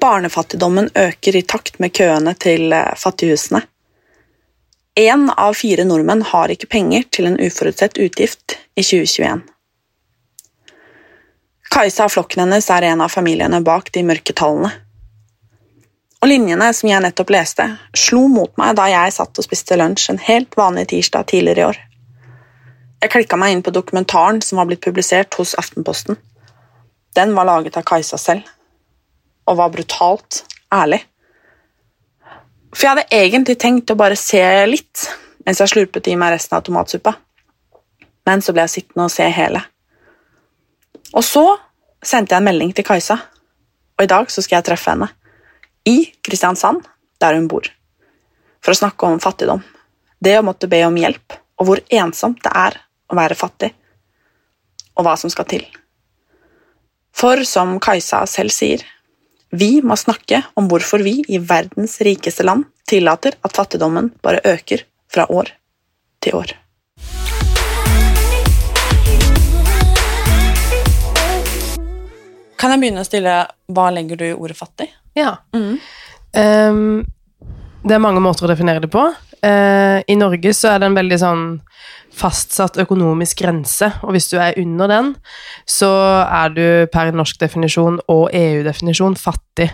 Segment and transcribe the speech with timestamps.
[0.00, 3.60] Barnefattigdommen øker i takt med køene til eh, fattighusene.
[4.98, 9.44] Én av fire nordmenn har ikke penger til en uforutsett utgift i 2021.
[11.70, 14.72] Kajsa og flokken hennes er en av familiene bak de mørke tallene.
[16.20, 17.64] Og linjene som jeg nettopp leste,
[17.96, 21.68] slo mot meg da jeg satt og spiste lunsj en helt vanlig tirsdag tidligere i
[21.70, 21.78] år.
[23.00, 26.18] Jeg klikka meg inn på dokumentaren som var blitt publisert hos Aftenposten.
[27.16, 28.50] Den var laget av Kajsa selv
[29.48, 30.42] og var brutalt
[30.74, 31.00] ærlig.
[32.70, 35.08] For jeg hadde egentlig tenkt å bare se litt
[35.46, 37.14] mens jeg slurpet i meg resten av tomatsuppa,
[38.28, 39.62] men så ble jeg sittende og se hele.
[41.16, 41.44] Og så
[42.04, 43.16] sendte jeg en melding til Kajsa,
[43.98, 45.08] og i dag så skal jeg treffe henne.
[45.88, 46.84] I Kristiansand,
[47.20, 47.66] der hun bor.
[48.60, 49.64] For å snakke om fattigdom.
[50.20, 52.76] Det å måtte be om hjelp, og hvor ensomt det er
[53.10, 53.72] å være fattig.
[54.94, 55.64] Og hva som skal til.
[57.16, 58.84] For som Kajsa selv sier,
[59.50, 64.84] vi må snakke om hvorfor vi i verdens rikeste land tillater at fattigdommen bare øker
[65.10, 65.50] fra år
[66.22, 66.52] til år.
[72.60, 73.34] Kan jeg begynne å stille
[73.72, 74.86] hva legger du i ordet fattig?
[75.16, 75.38] Ja.
[75.56, 75.78] Mm.
[76.36, 77.02] Um,
[77.82, 79.06] det er mange måter å definere det på.
[79.40, 81.44] Uh, I Norge så er det en veldig sånn
[82.20, 85.12] fastsatt økonomisk grense, og hvis du er under den,
[85.68, 85.90] så
[86.26, 89.70] er du per norsk definisjon og EU-definisjon fattig.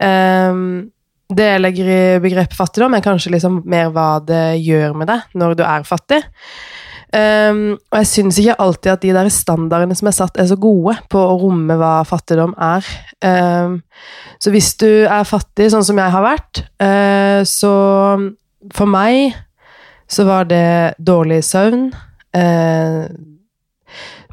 [0.00, 0.92] Um,
[1.26, 5.38] det jeg legger i begrepet fattigdom, er kanskje liksom mer hva det gjør med deg
[5.38, 6.22] når du er fattig.
[7.16, 10.58] Um, og jeg syns ikke alltid at de der standardene som er satt, er så
[10.60, 12.86] gode på å romme hva fattigdom er.
[13.24, 13.78] Um,
[14.42, 17.74] så hvis du er fattig, sånn som jeg har vært, uh, så
[18.74, 19.36] for meg
[20.10, 21.88] så var det dårlig søvn.
[22.36, 23.06] Eh,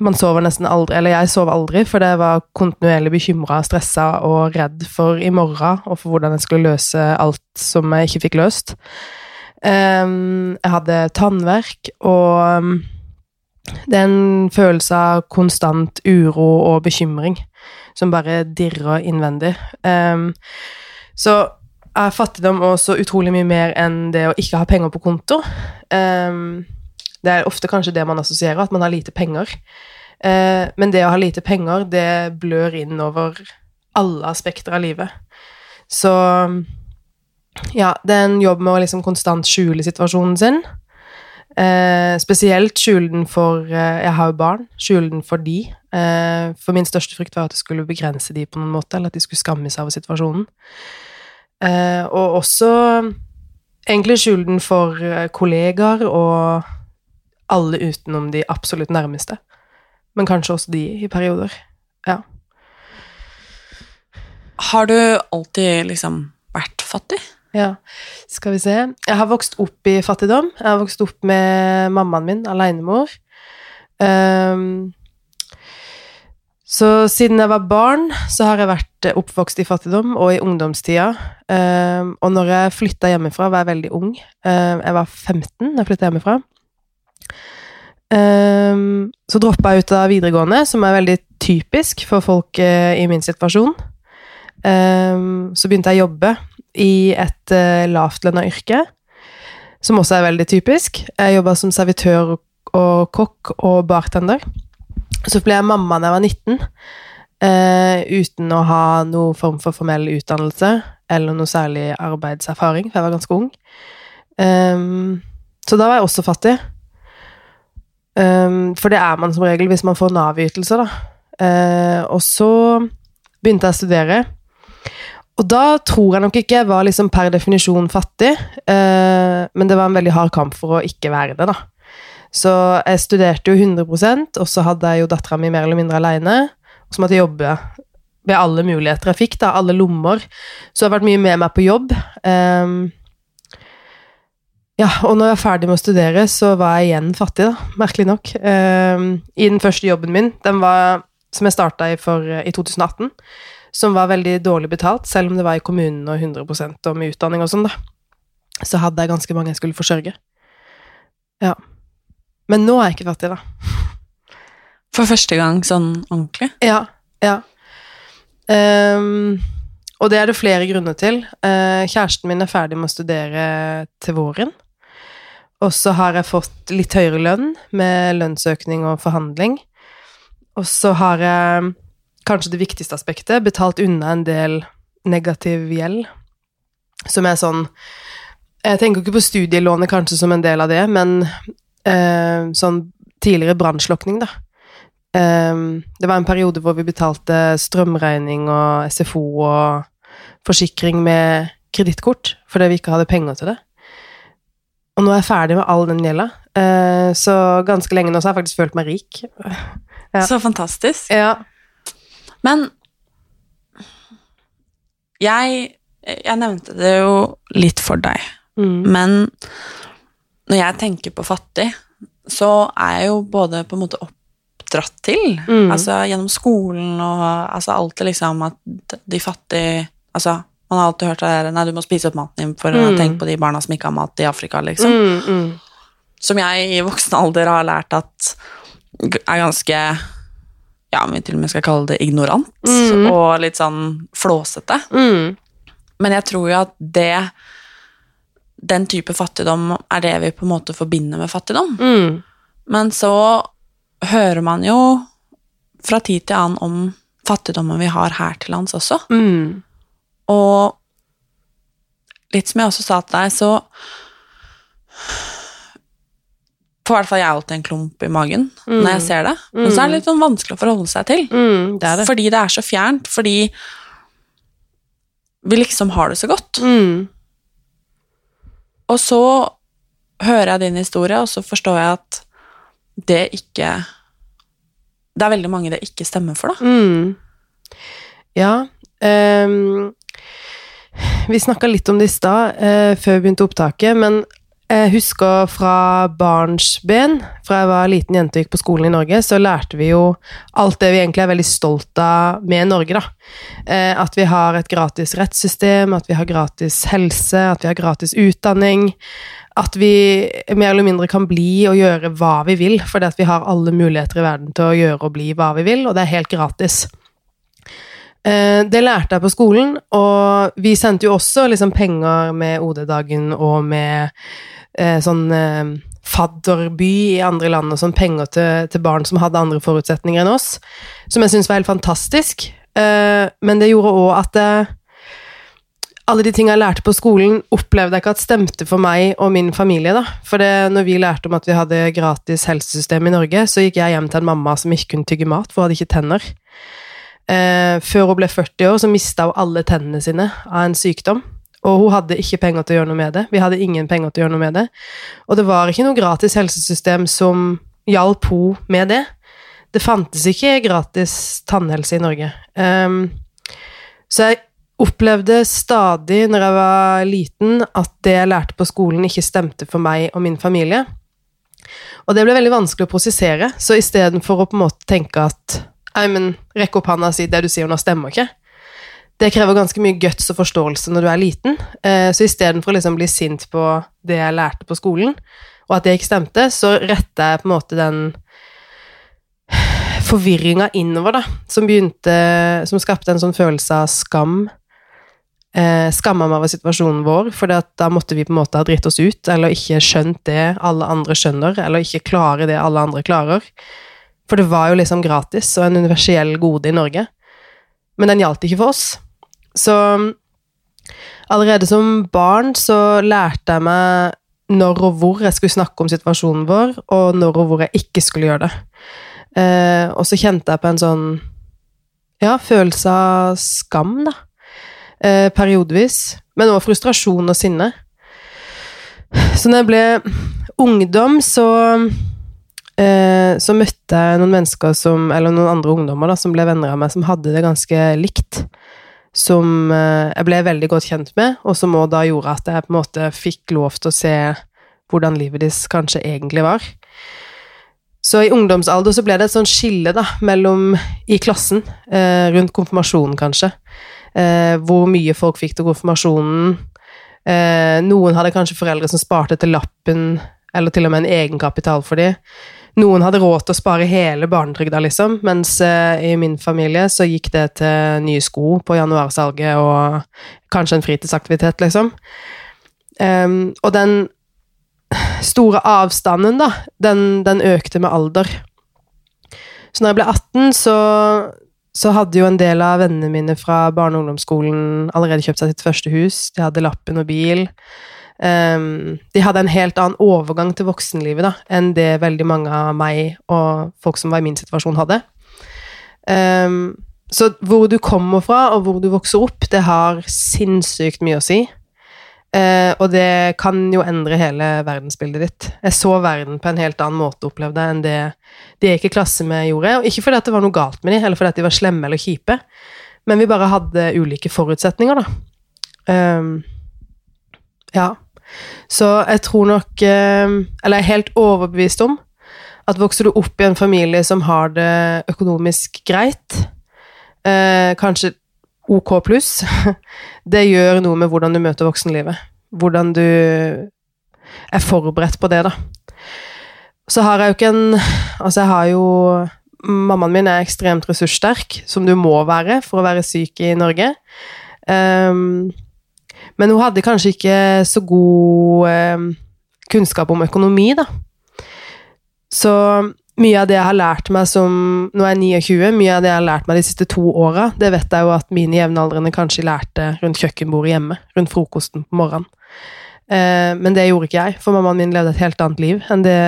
[0.04, 4.56] man sover nesten aldri, eller jeg sov aldri, for jeg var kontinuerlig bekymra, stressa og
[4.58, 8.40] redd for i morgen, og for hvordan jeg skulle løse alt som jeg ikke fikk
[8.42, 8.76] løst.
[9.64, 10.06] Eh,
[10.58, 12.76] jeg hadde tannverk, og um,
[13.88, 17.38] det er en følelse av konstant uro og bekymring
[17.96, 19.54] som bare dirrer innvendig.
[19.86, 20.30] Eh,
[21.16, 21.36] så
[21.94, 25.40] er fattigdom også utrolig mye mer enn det å ikke ha penger på konto.
[25.94, 26.64] Um,
[27.24, 29.50] det er ofte kanskje det man assosierer, at man har lite penger.
[30.24, 33.38] Uh, men det å ha lite penger, det blør inn over
[34.00, 35.12] alle aspekter av livet.
[35.92, 36.12] Så
[37.78, 40.64] ja, det er en jobb med å liksom konstant skjule situasjonen sin.
[41.54, 44.66] Uh, spesielt skjule den for uh, Jeg har jo barn.
[44.82, 45.68] Skjule den for de.
[45.94, 49.14] for min største frykt var at det skulle begrense de på noen måte, eller at
[49.14, 50.48] de skulle skamme seg over situasjonen.
[51.64, 52.72] Eh, og også
[53.88, 56.64] egentlig skylden for eh, kollegaer og
[57.54, 59.38] alle utenom de absolutt nærmeste.
[60.16, 61.54] Men kanskje også de i perioder.
[62.08, 62.18] Ja.
[64.72, 64.98] Har du
[65.32, 67.20] alltid liksom vært fattig?
[67.54, 67.76] Ja,
[68.28, 68.76] skal vi se.
[69.08, 70.50] Jeg har vokst opp i fattigdom.
[70.58, 73.12] Jeg har vokst opp med mammaen min, alenemor.
[74.02, 74.94] Um,
[76.74, 80.40] så siden jeg var barn, så har jeg vært eh, oppvokst i fattigdom og i
[80.42, 81.12] ungdomstida.
[81.46, 84.16] Um, og når jeg flytta hjemmefra, var jeg veldig ung.
[84.42, 86.40] Um, jeg var 15 da jeg flytta hjemmefra.
[88.14, 93.06] Um, så droppa jeg ut av videregående, som er veldig typisk for folk uh, i
[93.12, 93.76] min situasjon.
[94.64, 96.30] så begynte jeg å jobbe
[96.80, 98.80] i et uh, lavtlønna yrke,
[99.84, 101.04] som også er veldig typisk.
[101.20, 102.38] Jeg jobba som servitør
[102.74, 104.40] og kokk og bartender.
[105.30, 106.68] Så ble jeg mamma da jeg var 19,
[107.48, 110.76] eh, uten å ha noen form for formell utdannelse
[111.14, 113.50] eller noe særlig arbeidserfaring, for jeg var ganske ung.
[114.42, 115.22] Um,
[115.68, 116.54] så da var jeg også fattig.
[118.18, 120.88] Um, for det er man som regel hvis man får Nav-ytelser, da.
[121.42, 122.50] Uh, og så
[123.44, 124.22] begynte jeg å studere.
[125.42, 128.36] Og da tror jeg nok ikke jeg var liksom per definisjon fattig,
[128.70, 131.58] uh, men det var en veldig hard kamp for å ikke være det, da.
[132.34, 132.52] Så
[132.82, 136.38] jeg studerte jo 100% og så hadde jeg jo dattera mi mer eller mindre aleine.
[136.88, 137.54] Og så måtte jeg jobbe
[138.24, 140.24] ved alle muligheter jeg fikk, da, alle lommer.
[140.72, 141.94] Så jeg har vært mye med meg på jobb.
[142.26, 142.78] Um,
[144.80, 147.74] ja, og når jeg var ferdig med å studere, så var jeg igjen fattig, da,
[147.80, 148.32] merkelig nok.
[148.42, 151.04] Um, I den første jobben min, den var,
[151.36, 153.12] som jeg starta i, for, i 2018,
[153.74, 157.14] som var veldig dårlig betalt, selv om det var i kommunen og 100% og med
[157.14, 157.76] utdanning og sånn, da.
[158.64, 160.14] Så hadde jeg ganske mange jeg skulle forsørge.
[161.44, 161.56] Ja.
[162.52, 163.40] Men nå er jeg ikke fattig, da.
[164.94, 166.52] For første gang sånn ordentlig?
[166.62, 166.84] Ja.
[167.24, 167.40] ja.
[168.52, 169.40] Um,
[170.04, 171.24] og det er det flere grunner til.
[171.42, 173.46] Uh, kjæresten min er ferdig med å studere
[174.04, 174.52] til våren.
[175.64, 179.58] Og så har jeg fått litt høyere lønn med lønnsøkning og forhandling.
[180.60, 181.72] Og så har jeg,
[182.28, 184.60] kanskje det viktigste aspektet, betalt unna en del
[185.08, 186.06] negativ gjeld.
[187.10, 187.66] Som er sånn
[188.64, 191.26] Jeg tenker ikke på studielånet kanskje som en del av det, men
[191.90, 192.82] eh, sånn
[193.24, 194.28] tidligere brannslukning, da.
[195.14, 199.84] Um, det var en periode hvor vi betalte strømregning og SFO og
[200.48, 203.58] forsikring med kredittkort fordi vi ikke hadde penger til det.
[204.98, 206.26] Og nå er jeg ferdig med all den gjelda,
[206.58, 207.36] uh, så
[207.66, 209.24] ganske lenge nå så har jeg faktisk følt meg rik.
[210.14, 210.26] Ja.
[210.28, 211.08] Så fantastisk.
[211.14, 211.36] Ja.
[212.46, 212.68] Men
[215.24, 215.70] jeg,
[216.04, 217.14] jeg nevnte det jo
[217.58, 218.22] litt for deg,
[218.54, 218.84] Mm.
[218.86, 219.14] men
[220.50, 221.70] når jeg tenker på fattig,
[222.28, 225.72] så er jeg jo både på en måte oppdratt til, Mm.
[225.72, 227.24] altså gjennom skolen og
[227.56, 228.56] altså alltid liksom at
[229.06, 232.36] de fattige Altså, man har alltid hørt det der Nei, du må spise opp maten
[232.38, 232.98] din for å Mm.
[232.98, 234.92] tenke på de barna som ikke har mat i Afrika, liksom.
[234.92, 235.60] Mm, mm.
[236.22, 238.36] Som jeg i voksen alder har lært at
[239.28, 240.00] er ganske
[240.94, 243.12] Ja, om vi til og med skal kalle det ignorant, Mm.
[243.12, 244.80] og litt sånn flåsete.
[244.92, 245.36] Mm.
[246.00, 247.32] Men jeg tror jo at det
[248.58, 251.76] Den type fattigdom er det vi på en måte forbinder med fattigdom.
[251.80, 252.22] Mm.
[252.74, 253.14] Men så
[254.04, 254.78] hører man jo
[255.84, 256.78] fra tid til annen om
[257.28, 259.00] fattigdommen vi har her til lands også.
[259.12, 259.64] Mm.
[260.32, 260.76] Og
[262.34, 263.50] litt som jeg også sa til deg, så
[266.84, 269.36] får i hvert fall jeg alltid en klump i magen når jeg ser det.
[269.56, 271.26] Men så er det litt sånn vanskelig å forholde seg til.
[271.32, 271.80] Mm.
[271.80, 272.08] Det det.
[272.10, 273.08] Fordi det er så fjernt.
[273.12, 273.38] Fordi
[275.44, 276.60] vi liksom har det så godt.
[276.64, 277.08] Mm.
[278.92, 279.24] Og så
[280.24, 282.22] hører jeg din historie, og så forstår jeg at
[283.08, 283.70] det ikke
[285.14, 286.66] Det er veldig mange det ikke stemmer for, da.
[286.66, 287.16] Mm.
[288.36, 288.66] Ja.
[288.98, 289.94] Um,
[291.30, 294.24] vi snakka litt om det i stad, uh, før vi begynte opptaket, men
[294.74, 299.20] jeg husker fra barnsben, fra jeg var liten jente og gikk på skolen i Norge,
[299.26, 300.16] så lærte vi jo
[300.60, 303.04] alt det vi egentlig er veldig stolt av med Norge, da.
[303.66, 307.78] Eh, at vi har et gratis rettssystem, at vi har gratis helse, at vi har
[307.80, 308.90] gratis utdanning.
[309.60, 313.30] At vi mer eller mindre kan bli og gjøre hva vi vil, fordi at vi
[313.30, 316.08] har alle muligheter i verden til å gjøre og bli hva vi vil, og det
[316.08, 316.88] er helt gratis.
[318.26, 323.34] Eh, Det lærte jeg på skolen, og vi sendte jo også liksom penger med OD-dagen
[323.36, 324.20] og med eh,
[325.04, 325.74] sånn eh,
[326.04, 330.34] fadderby i andre land og sånn penger til, til barn som hadde andre forutsetninger enn
[330.34, 330.58] oss,
[331.12, 332.50] som jeg syns var helt fantastisk.
[332.76, 334.72] Eh, men det gjorde òg at eh,
[336.12, 339.32] alle de tingene jeg lærte på skolen, opplevde jeg ikke at stemte for meg og
[339.32, 339.94] min familie.
[339.96, 340.04] da.
[340.28, 343.80] For det, når vi lærte om at vi hadde gratis helsesystem i Norge, så gikk
[343.80, 346.26] jeg hjem til en mamma som ikke kunne tygge mat, for hun hadde ikke tenner.
[347.32, 351.24] Eh, før hun ble 40 år, så mista hun alle tennene sine av en sykdom.
[351.64, 353.26] Og hun hadde ikke penger til å gjøre noe med det.
[353.32, 354.66] Vi hadde ingen penger til å gjøre noe med det.
[355.28, 357.54] Og det var ikke noe gratis helsesystem som
[357.90, 359.04] hjalp henne med det.
[359.74, 361.14] Det fantes ikke gratis
[361.50, 362.28] tannhelse i Norge.
[362.54, 363.08] Um,
[364.12, 364.44] så jeg
[364.84, 369.82] opplevde stadig når jeg var liten, at det jeg lærte på skolen, ikke stemte for
[369.82, 370.84] meg og min familie.
[372.04, 375.62] Og det ble veldig vanskelig å prosessere, så istedenfor å på en måte tenke at
[375.94, 378.26] Nei, men rekk opp handa og si det du sier nå stemmer ikke.
[379.22, 381.58] Det krever ganske mye guts og forståelse når du er liten.
[381.86, 383.64] Eh, så istedenfor å liksom bli sint på
[384.04, 385.14] det jeg lærte på skolen,
[385.70, 388.02] og at det ikke stemte, så retta jeg på en måte den
[390.04, 392.14] forvirringa innover, da, som begynte
[392.68, 394.50] Som skapte en sånn følelse av skam.
[395.54, 398.88] Eh, skamma meg over situasjonen vår, for da måtte vi på en måte ha dritt
[398.90, 403.04] oss ut, eller ikke skjønt det alle andre skjønner, eller ikke klare det alle andre
[403.06, 403.46] klarer.
[404.30, 407.06] For det var jo liksom gratis og en universell gode i Norge.
[408.02, 408.86] Men den gjaldt ikke for oss.
[409.56, 409.76] Så
[411.34, 414.20] allerede som barn så lærte jeg meg
[414.54, 418.04] når og hvor jeg skulle snakke om situasjonen vår, og når og hvor jeg ikke
[418.04, 418.52] skulle gjøre det.
[419.40, 421.06] Eh, og så kjente jeg på en sånn
[422.22, 424.14] ja, følelse av skam, da.
[425.04, 426.20] Eh, periodevis.
[426.40, 427.72] Men også frustrasjon og sinne.
[429.38, 429.84] Så når jeg ble
[430.62, 431.48] ungdom, så
[432.80, 436.74] eh, så møtte jeg noen mennesker som, eller noen andre ungdommer da, som ble venner
[436.74, 438.44] av meg, som hadde det ganske likt.
[439.14, 442.66] Som eh, jeg ble veldig godt kjent med, og som òg da gjorde at jeg
[442.66, 444.16] på en måte fikk lov til å se
[444.92, 446.66] hvordan livet deres kanskje egentlig var.
[448.04, 450.74] Så i ungdomsalder så ble det et sånt skille da, mellom
[451.08, 453.54] i klassen, eh, rundt konfirmasjonen kanskje,
[454.14, 456.58] eh, hvor mye folk fikk til konfirmasjonen.
[457.26, 460.20] Eh, noen hadde kanskje foreldre som sparte til lappen
[460.54, 462.12] eller til og med en egenkapital for de.
[462.82, 467.06] Noen hadde råd til å spare hele barnetrygda, liksom, mens eh, i min familie så
[467.06, 470.02] gikk det til nye sko på januarsalget og
[470.54, 471.92] kanskje en fritidsaktivitet, liksom.
[472.98, 473.94] Um, og den
[475.26, 476.50] store avstanden, da,
[476.82, 478.30] den, den, økte med alder.
[479.74, 480.76] Så når jeg ble 18, så,
[481.78, 485.54] så hadde jo en del av vennene mine fra barne- og ungdomsskolen allerede kjøpt seg
[485.54, 486.20] sitt første hus.
[486.36, 487.48] De hadde lappen og bil.
[488.24, 492.70] Um, de hadde en helt annen overgang til voksenlivet da, enn det veldig mange av
[492.80, 495.02] meg og folk som var i min situasjon, hadde.
[496.08, 496.78] Um,
[497.12, 501.26] så hvor du kommer fra, og hvor du vokser opp, det har sinnssykt mye å
[501.26, 501.44] si.
[502.34, 505.50] Uh, og det kan jo endre hele verdensbildet ditt.
[505.62, 507.98] Jeg så verden på en helt annen måte, opplevde enn det
[508.58, 509.76] de jeg gikk i klasse med gjorde.
[509.82, 512.02] Og ikke fordi det var noe galt med dem, eller fordi de var slemme eller
[512.02, 512.40] kjipe,
[513.04, 515.06] men vi bare hadde ulike forutsetninger, da.
[515.92, 516.34] Um,
[517.76, 517.92] ja.
[518.72, 522.00] Så jeg tror nok um, Eller jeg er helt overbevist om
[522.64, 526.38] at vokser du opp i en familie som har det økonomisk greit,
[527.28, 528.14] uh, kanskje
[528.72, 529.42] OK pluss,
[530.34, 532.16] det gjør noe med hvordan du møter voksenlivet.
[532.56, 535.52] Hvordan du er forberedt på det, da.
[536.88, 537.80] Så har jeg jo ikke en
[538.22, 538.84] Altså, jeg har jo
[539.64, 543.94] Mammaen min er ekstremt ressurssterk, som du må være for å være syk i Norge.
[544.68, 545.54] Um,
[546.40, 547.38] men hun hadde kanskje ikke
[547.68, 549.08] så god eh,
[549.74, 550.88] kunnskap om økonomi, da.
[552.34, 552.54] Så
[553.22, 554.54] mye av det jeg har lært meg som
[554.98, 555.76] Nå er jeg 29.
[555.78, 558.14] Mye av det jeg har lært meg de siste to åra, det vet jeg jo
[558.16, 560.98] at mine jevnaldrende kanskje lærte rundt kjøkkenbordet hjemme.
[561.18, 562.26] Rundt frokosten på morgenen.
[563.12, 566.06] Eh, men det gjorde ikke jeg, for mammaen min levde et helt annet liv enn
[566.06, 566.20] det,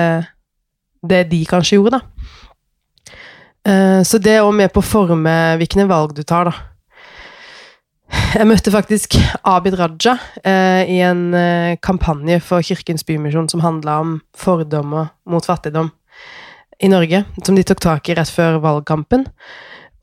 [1.08, 3.14] det de kanskje gjorde, da.
[3.66, 6.75] Eh, så det er òg med på å forme hvilke valg du tar, da.
[8.36, 9.14] Jeg møtte faktisk
[9.48, 10.12] Abid Raja
[10.44, 15.88] eh, i en eh, kampanje for Kirkens Bymisjon som handla om fordommer mot fattigdom
[16.84, 19.24] i Norge, som de tok tak i rett før valgkampen.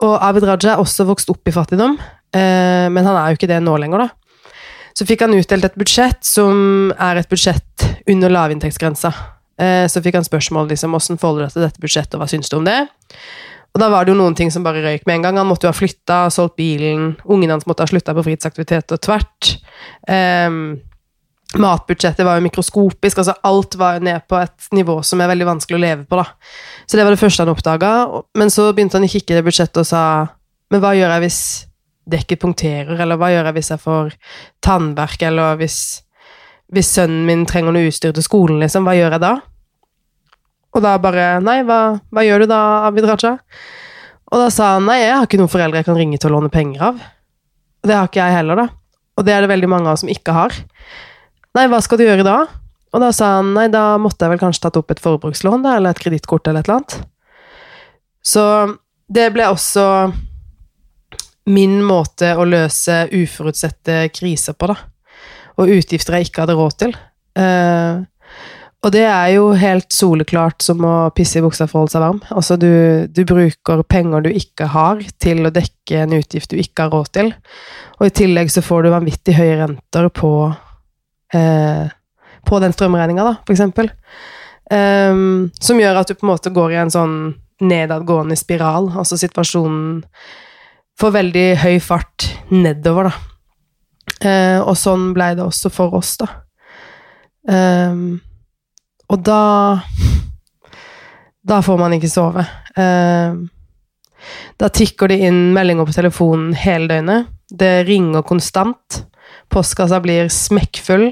[0.02, 1.94] Og Abid Raja er også vokst opp i fattigdom,
[2.34, 4.50] eh, men han er jo ikke det nå lenger, da.
[4.98, 9.14] Så fikk han utdelt et budsjett som er et budsjett under lavinntektsgrensa.
[9.62, 12.32] Eh, så fikk han spørsmål liksom, hvordan forholder du deg til dette budsjettet, og hva
[12.34, 12.80] syns du om det?
[13.74, 15.38] Og da var det jo noen ting som bare røyk med en gang.
[15.42, 19.00] Han måtte jo ha flytta, solgt bilen, ungene hans måtte ha slutta på fritidsaktivitet og
[19.02, 19.56] tvert.
[20.06, 20.76] Um,
[21.58, 25.46] Matbudsjettet var jo mikroskopisk, altså alt var jo ned på et nivå som er veldig
[25.46, 26.24] vanskelig å leve på, da.
[26.86, 27.90] Så det var det første han oppdaga,
[28.38, 30.02] men så begynte han å kikke i det budsjettet og sa
[30.72, 31.40] Men hva gjør jeg hvis
[32.10, 34.14] dekket punkterer, eller hva gjør jeg hvis jeg får
[34.64, 35.78] tannverk, eller hvis,
[36.74, 39.34] hvis sønnen min trenger noe utstyr til skolen, liksom, hva gjør jeg da?
[40.74, 43.36] Og da bare Nei, hva, hva gjør du da, Abid Raja?
[44.34, 46.38] Og da sa han nei, jeg har ikke noen foreldre jeg kan ringe til å
[46.38, 47.00] låne penger av.
[47.84, 48.68] Og det har ikke jeg heller, da.
[49.14, 50.56] Og det er det veldig mange av oss som ikke har.
[51.54, 52.38] Nei, hva skal du gjøre da?
[52.94, 55.76] Og da sa han nei, da måtte jeg vel kanskje tatt opp et forbrukslån, da,
[55.78, 56.96] eller et kredittkort eller et eller annet.
[58.24, 58.44] Så
[59.14, 59.86] det ble også
[61.52, 64.78] min måte å løse uforutsette kriser på, da.
[65.60, 66.94] Og utgifter jeg ikke hadde råd til.
[67.38, 68.02] Uh,
[68.84, 72.04] og det er jo helt soleklart som å pisse i buksa for å holde seg
[72.04, 72.20] varm.
[72.36, 72.70] Altså, du,
[73.08, 77.12] du, bruker penger du ikke har, til å dekke en utgift du ikke har råd
[77.16, 77.32] til.
[77.98, 80.32] Og i tillegg så får du vanvittig høye renter på
[81.32, 81.92] eh,
[82.44, 83.90] på den strømregninga, da, for eksempel.
[84.72, 87.16] Um, som gjør at du på en måte går i en sånn
[87.64, 88.90] nedadgående spiral.
[88.98, 90.02] Altså situasjonen
[91.00, 93.30] får veldig høy fart nedover, da.
[94.24, 96.30] Uh, og sånn ble det også for oss, da.
[97.44, 98.20] Um,
[99.10, 99.80] og da
[101.44, 102.40] Da får man ikke sove.
[102.72, 103.50] Um,
[104.56, 107.26] da tikker det inn meldinger på telefonen hele døgnet.
[107.52, 109.02] Det ringer konstant.
[109.52, 111.10] Postkassa blir smekkfull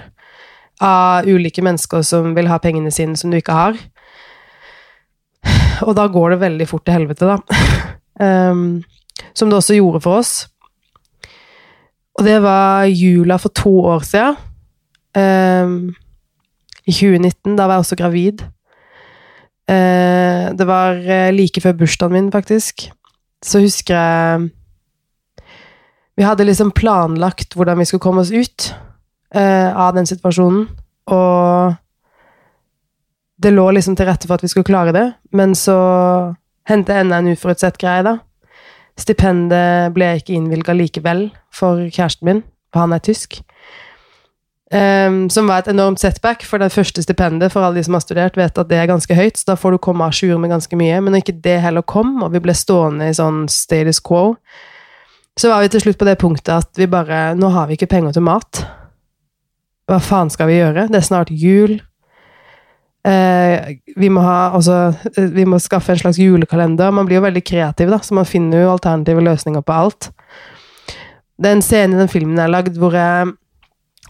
[0.80, 3.76] av ulike mennesker som vil ha pengene sine som du ikke har.
[5.86, 7.36] Og da går det veldig fort til helvete, da.
[8.22, 8.82] Um,
[9.34, 10.32] som det også gjorde for oss.
[12.18, 14.36] Og det var jula for to år siden.
[15.16, 15.94] Um,
[16.86, 17.56] I 2019.
[17.56, 18.42] Da var jeg også gravid.
[19.70, 22.88] Uh, det var eh, like før bursdagen min, faktisk.
[23.42, 24.50] Så husker jeg
[26.16, 28.74] Vi hadde liksom planlagt hvordan vi skulle komme oss ut
[29.34, 30.66] uh, av den situasjonen.
[31.06, 31.74] Og
[33.42, 35.74] det lå liksom til rette for at vi skulle klare det, men så
[36.68, 38.18] hendte enda en uforutsett greie, da.
[38.98, 43.40] Stipendet ble ikke innvilga likevel for kjæresten min, for han er tysk.
[44.72, 48.00] Um, som var et enormt setback, for det første stipendet for alle de som har
[48.00, 50.48] studert, vet at det er ganske høyt, så da får du komme à jour med
[50.48, 51.00] ganske mye.
[51.00, 54.38] Men når ikke det heller kom, og vi ble stående i sånn status quo,
[55.36, 57.90] så var vi til slutt på det punktet at vi bare Nå har vi ikke
[57.92, 58.62] penger til mat.
[59.88, 60.86] Hva faen skal vi gjøre?
[60.88, 61.76] Det er snart jul.
[63.04, 66.94] Uh, vi, må ha, altså, eh, vi må skaffe en slags julekalender.
[66.96, 70.12] Man blir jo veldig kreativ, da, så man finner jo alternative løsninger på alt.
[71.36, 73.34] Det er en scene i den filmen jeg har lagd, hvor jeg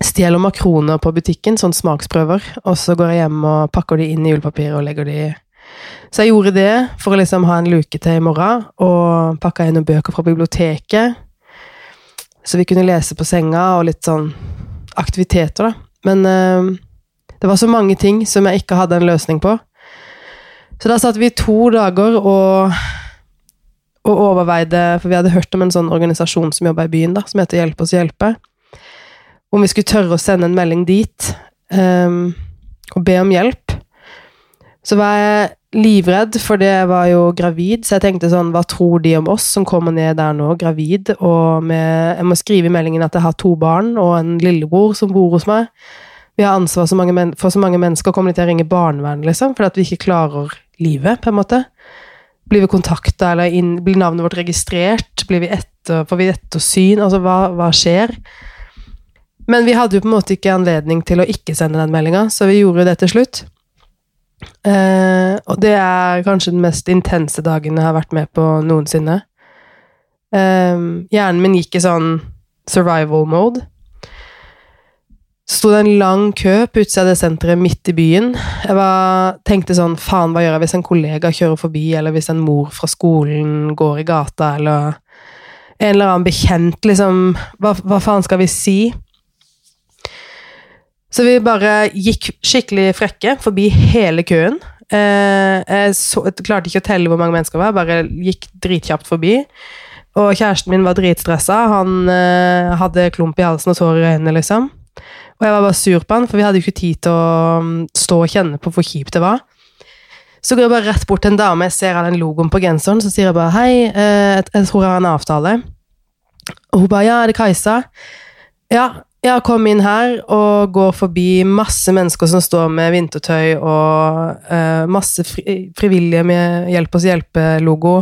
[0.07, 4.27] stjeler makroner på butikken, sånn smaksprøver, og så går jeg hjem og pakker de inn
[4.27, 5.33] i julepapiret og legger de i
[6.13, 9.65] Så jeg gjorde det for å liksom ha en luke til i morgen, og pakka
[9.67, 11.17] inn noen bøker fra biblioteket,
[12.45, 14.33] så vi kunne lese på senga, og litt sånn
[15.01, 15.89] aktiviteter, da.
[16.05, 16.73] Men øh,
[17.41, 19.57] det var så mange ting som jeg ikke hadde en løsning på.
[20.83, 22.75] Så da satt vi to dager og,
[24.03, 27.23] og overveide For vi hadde hørt om en sånn organisasjon som jobba i byen, da,
[27.27, 28.33] som heter Hjelp oss hjelpe.
[29.53, 31.33] Om vi skulle tørre å sende en melding dit
[31.77, 32.31] um,
[32.97, 33.75] og be om hjelp.
[34.83, 39.01] Så var jeg livredd, for det var jo gravid, så jeg tenkte sånn Hva tror
[39.05, 42.75] de om oss som kommer ned der nå, gravid, og med Jeg må skrive i
[42.75, 45.71] meldingen at jeg har to barn og en lillebror som bor hos meg.
[46.37, 46.97] Vi har ansvar så
[47.39, 50.05] for så mange mennesker, kommer de til å ringe barnevernet, liksom, fordi at vi ikke
[50.09, 51.65] klarer livet, på en måte?
[52.49, 55.27] Blir vi kontakta, eller inn, blir navnet vårt registrert?
[55.29, 57.05] Blir vi etter, får vi ettersyn?
[57.05, 58.17] Altså, hva, hva skjer?
[59.51, 62.29] Men vi hadde jo på en måte ikke anledning til å ikke sende den meldinga,
[62.31, 63.43] så vi gjorde det til slutt.
[64.67, 69.21] Eh, og det er kanskje den mest intense dagen jeg har vært med på noensinne.
[70.35, 72.17] Eh, hjernen min gikk i sånn
[72.71, 73.67] survival mode
[75.53, 78.33] sto det en lang kø på utsida av det senteret midt i byen.
[78.65, 82.31] Jeg var, tenkte sånn Faen, hva gjør jeg hvis en kollega kjører forbi, eller hvis
[82.33, 84.99] en mor fra skolen går i gata, eller
[85.83, 87.33] en eller annen bekjent, liksom
[87.63, 88.77] Hva, hva faen skal vi si?
[91.13, 94.59] Så vi bare gikk skikkelig frekke forbi hele køen.
[94.93, 98.49] Eh, jeg, så, jeg, klarte ikke å telle hvor mange mennesker det var, bare gikk
[98.65, 99.39] dritkjapt forbi.
[100.21, 101.59] Og kjæresten min var dritstressa.
[101.73, 104.71] Han eh, hadde klump i halsen og tårer i øynene, liksom.
[105.41, 107.61] Og jeg var bare sur på han, for vi hadde jo ikke tid til å
[107.61, 109.41] um, stå og kjenne på hvor kjipt det var.
[110.43, 112.61] Så går jeg bare rett bort til en dame, jeg ser av den logoen på
[112.63, 115.63] genseren, så sier jeg bare 'hei, eh, jeg tror jeg har en avtale'.
[116.73, 117.83] Og hun bare 'ja, er det Kajsa?'
[118.71, 124.49] Ja, ja, kom inn her og går forbi masse mennesker som står med vintertøy og
[124.51, 128.01] uh, masse fri, frivillige med Hjelp oss hjelpe-logo,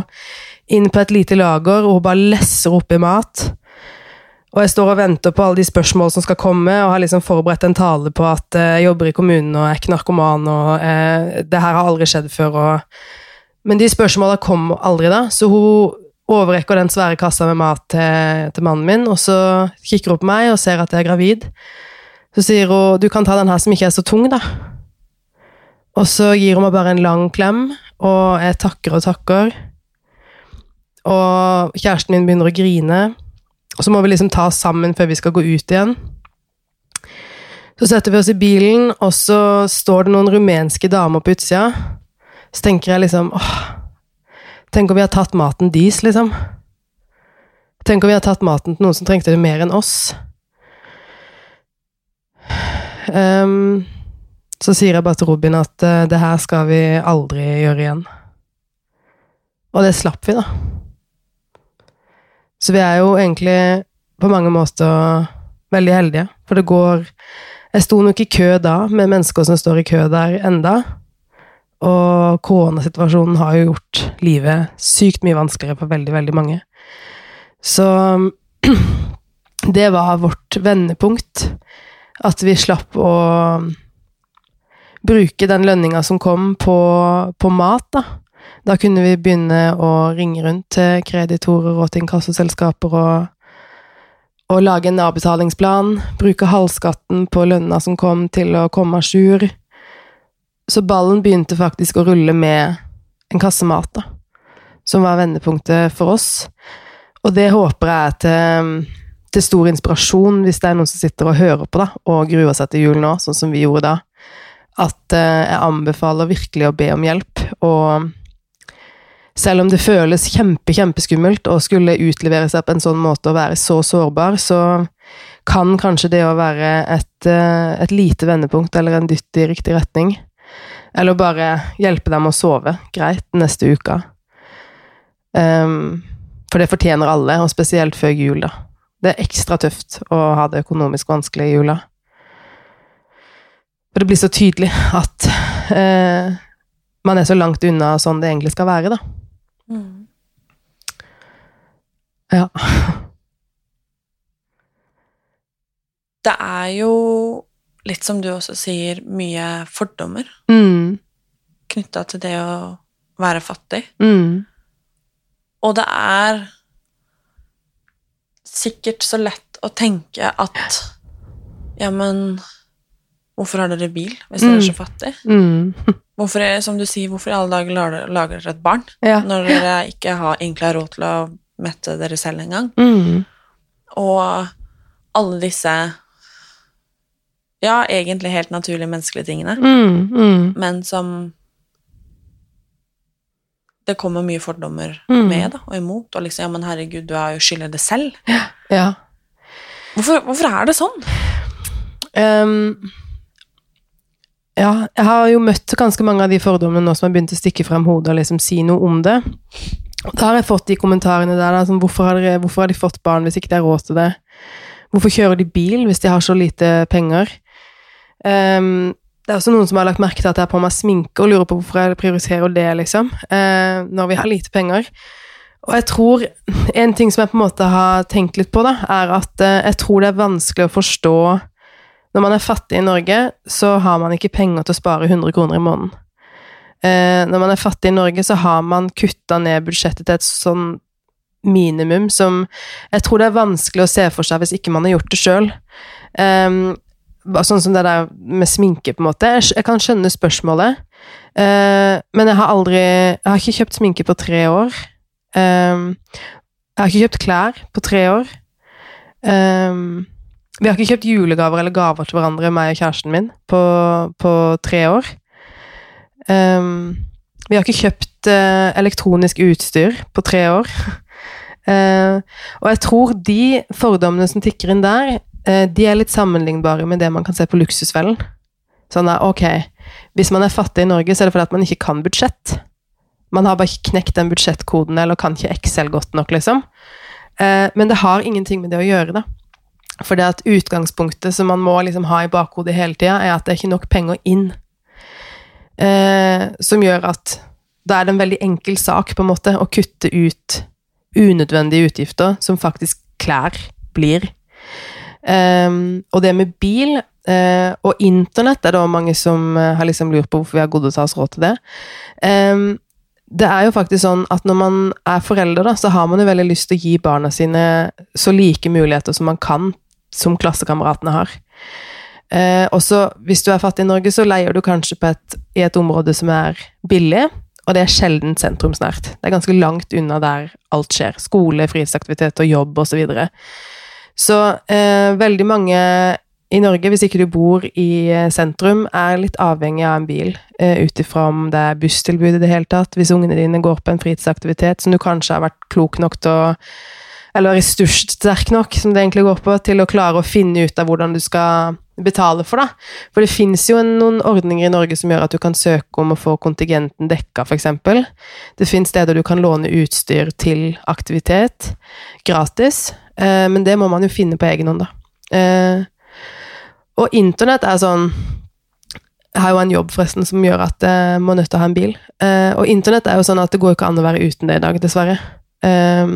[0.73, 3.51] inn på et lite lager, og hun bare lesser oppi mat.
[4.51, 7.23] Og jeg står og venter på alle de spørsmål som skal komme, og har liksom
[7.23, 10.71] forberedt en tale på at uh, jeg jobber i kommunen og er ikke narkoman, og
[10.81, 13.03] uh, det her har aldri skjedd før, og
[13.61, 15.93] Men de spørsmåla kom aldri, da, så hun
[16.31, 20.29] overrekker den svære kassa med mat til, til, mannen min, og så kikker hun på
[20.29, 21.47] meg og ser at jeg er gravid.
[22.35, 24.39] Så sier hun 'du kan ta den her som ikke er så tung', da.
[25.95, 29.51] Og så gir hun meg bare en lang klem, og jeg takker og takker.
[31.05, 33.15] Og kjæresten min begynner å grine.
[33.77, 35.95] Og så må vi liksom ta oss sammen før vi skal gå ut igjen.
[37.79, 41.71] Så setter vi oss i bilen, og så står det noen rumenske damer på utsida.
[42.53, 43.80] Så tenker jeg liksom åh,
[44.71, 46.31] Tenk om vi har tatt maten deres, liksom.
[47.83, 50.13] Tenk om vi har tatt maten til noen som trengte det mer enn oss.
[53.11, 53.83] Um,
[54.61, 58.05] så sier jeg bare til Robin at uh, det her skal vi aldri gjøre igjen.
[59.75, 60.45] Og det slapp vi, da.
[62.61, 63.83] Så vi er jo egentlig
[64.21, 65.27] på mange måter
[65.73, 67.07] veldig heldige, for det går
[67.71, 70.73] Jeg sto nok i kø da, med mennesker som står i kø der enda.
[71.81, 76.59] Og koronasituasjonen har jo gjort livet sykt mye vanskeligere for veldig, veldig mange.
[77.61, 77.87] Så
[79.77, 81.47] det var vårt vendepunkt.
[82.21, 83.11] At vi slapp å
[85.01, 86.77] bruke den lønninga som kom, på,
[87.37, 88.03] på mat, da.
[88.65, 93.31] Da kunne vi begynne å ringe rundt til kreditorer og til inkassoselskaper og,
[94.53, 95.95] og lage en avbetalingsplan.
[96.21, 99.49] Bruke halvskatten på lønna som kom, til å komme à jour.
[100.71, 102.77] Så ballen begynte faktisk å rulle med
[103.33, 104.05] en kasse mat, da.
[104.87, 106.47] Som var vendepunktet for oss.
[107.25, 108.69] Og det håper jeg er til,
[109.35, 112.55] til stor inspirasjon hvis det er noen som sitter og hører på da, og gruer
[112.55, 113.93] seg til jul nå, sånn som vi gjorde da.
[114.79, 117.45] At eh, jeg anbefaler virkelig å be om hjelp.
[117.67, 118.09] og
[119.41, 123.37] selv om det føles kjempe, kjempeskummelt å skulle utlevere seg på en sånn måte og
[123.37, 124.59] være så sårbar, så
[125.47, 129.75] kan kanskje det å være et, eh, et lite vendepunkt eller en dytt i riktig
[129.75, 130.13] retning,
[130.93, 134.01] eller bare hjelpe dem å sove greit neste uke.
[135.37, 136.01] Um,
[136.51, 138.51] for det fortjener alle, og spesielt før jul, da.
[139.01, 141.77] Det er ekstra tøft å ha det økonomisk vanskelig i jula.
[143.91, 145.27] For det blir så tydelig at
[145.71, 146.35] uh,
[147.07, 148.99] man er så langt unna sånn det egentlig skal være, da.
[149.71, 150.07] Mm.
[152.31, 152.47] Ja.
[156.21, 156.91] Det er jo
[157.85, 160.99] litt som du også sier, mye fordommer Mm.
[161.71, 162.77] knytta til det å
[163.21, 163.83] være fattig.
[164.01, 164.45] Mm.
[165.63, 166.47] Og det er
[168.47, 170.81] sikkert så lett å tenke at
[171.81, 172.35] Ja, men
[173.39, 175.15] hvorfor har dere bil hvis dere er så fattige?
[175.25, 175.73] Mm.
[176.21, 179.21] Hvorfor, er- som du sier, hvorfor i alle dager lager lager dere et barn Ja.
[179.25, 181.13] når dere ikke har, egentlig har råd til å
[181.57, 182.67] mette dere selv engang?
[182.77, 183.23] Mm.
[183.97, 184.47] Og
[185.17, 185.73] alle disse
[187.61, 190.09] Ja, egentlig helt naturlige menneskelige tingene, Mm.
[190.11, 190.53] Mm.
[190.57, 191.33] men som
[193.87, 195.27] det kommer mye fordommer Mm.
[195.27, 196.15] med da, og imot.
[196.15, 198.11] Og liksom, ja, men herregud, du er jo skyldig det selv.
[198.69, 198.93] Ja.
[199.95, 201.01] Hvorfor, hvorfor er det sånn?
[202.15, 202.91] Um,
[204.57, 207.39] ja, jeg har jo møtt ganske mange av de fordommene nå som har begynt å
[207.39, 209.17] stikke frem hodet og liksom si noe om det.
[210.05, 212.67] Og da har jeg fått de kommentarene der, da, som hvorfor har, dere, hvorfor har
[212.71, 214.09] de fått barn hvis ikke de har råd til det?
[214.93, 217.29] Hvorfor kjører de bil hvis de har så lite penger?
[218.27, 218.93] Ehm,
[219.25, 221.23] det er også noen som har lagt merke til at jeg har på meg sminke
[221.23, 224.89] og lurer på hvorfor jeg prioriterer det, liksom, uh, når vi har lite penger.
[225.69, 226.23] Og jeg tror
[226.73, 229.61] En ting som jeg på en måte har tenkt litt på, da, er at uh,
[229.61, 231.17] jeg tror det er vanskelig å forstå
[232.17, 235.31] Når man er fattig i Norge, så har man ikke penger til å spare 100
[235.37, 235.93] kroner i måneden.
[236.81, 240.25] Uh, når man er fattig i Norge, så har man kutta ned budsjettet til et
[240.25, 240.71] sånn
[241.45, 242.43] minimum som
[242.91, 245.21] Jeg tror det er vanskelig å se for seg hvis ikke man har gjort det
[245.21, 245.51] sjøl.
[246.17, 246.75] bare
[247.25, 249.33] sånn som det der med sminke, på en måte.
[249.39, 250.81] Jeg, kan skjønne spørsmålet,
[251.39, 254.79] eh, men jeg har aldri Jeg har ikke kjøpt sminke på tre år.
[255.35, 255.95] Um,
[256.75, 258.31] jeg har ikke kjøpt klær på tre år.
[259.21, 260.07] Um,
[260.59, 263.61] vi har ikke kjøpt julegaver eller gaver til hverandre, meg og kjæresten min, på,
[264.19, 264.33] på
[264.65, 265.07] tre år.
[266.27, 266.97] Um,
[267.51, 270.71] vi har ikke kjøpt eh, elektronisk utstyr på tre år.
[271.69, 272.15] Eh,
[272.57, 273.43] og jeg tror de
[273.77, 277.57] fordommene som tikker inn der, de er litt sammenlignbare med det man kan se på
[277.57, 278.17] Luksusfellen.
[278.93, 279.45] Sånn at, ok,
[280.19, 282.57] hvis man er fattig i Norge, så er det fordi at man ikke kan budsjett.
[283.31, 286.63] Man har bare ikke knekt den budsjettkoden, eller kan ikke Excel godt nok, liksom.
[287.39, 289.23] Eh, men det har ingenting med det å gjøre, da.
[290.03, 293.45] For det at utgangspunktet som man må liksom ha i bakhodet hele tida, er at
[293.45, 294.49] det er ikke nok penger inn.
[295.79, 297.37] Eh, som gjør at
[297.87, 300.61] da er det en veldig enkel sak, på en måte, å kutte ut
[301.17, 303.55] unødvendige utgifter, som faktisk klær
[303.95, 304.27] blir.
[305.21, 305.79] Eh,
[306.11, 310.13] og det med bil uh, og internett er det også mange som uh, har liksom
[310.13, 311.53] lurt på hvorfor vi har gode til å ta oss råd til det.
[312.25, 312.65] Um,
[313.31, 316.27] det er jo faktisk sånn at når man er forelder, da, så har man jo
[316.27, 317.63] veldig lyst til å gi barna sine
[318.17, 319.71] så like muligheter som man kan,
[320.11, 321.37] som klassekameratene har.
[322.31, 325.79] Uh, også hvis du er fattig i Norge, så leier du kanskje et, i et
[325.79, 327.29] område som er billig,
[327.67, 329.13] og det er sjelden sentrumsnært.
[329.13, 331.19] Det er ganske langt unna der alt skjer.
[331.21, 332.89] Skole, fritidsaktivitet og jobb osv.
[332.89, 333.27] Så, videre.
[334.21, 335.79] Så eh, veldig mange
[336.51, 340.33] i Norge, hvis ikke du bor i eh, sentrum, er litt avhengig av en bil,
[340.59, 343.79] eh, ut ifra om det er busstilbud i det hele tatt, hvis ungene dine går
[343.79, 346.49] på en fritidsaktivitet som du kanskje har vært klok nok til å
[347.31, 350.89] Eller ressurssterk nok, som det egentlig går på, til å klare å finne ut av
[350.89, 352.73] hvordan du skal betale for, da.
[353.15, 356.03] For det fins jo en, noen ordninger i Norge som gjør at du kan søke
[356.03, 357.69] om å få kontingenten dekka, f.eks.
[358.59, 361.71] Det fins steder du kan låne utstyr til aktivitet
[362.27, 364.89] gratis, eh, men det må man jo finne på egen hånd, da.
[365.31, 365.83] Eh,
[366.99, 368.09] og internett er sånn
[369.31, 371.67] Jeg har jo en jobb forresten som gjør at jeg må nødt til å ha
[371.69, 371.93] en bil.
[372.19, 374.57] Eh, og internett er jo sånn at det går ikke an å være uten det
[374.59, 375.15] i dag, dessverre.
[375.63, 376.11] Eh,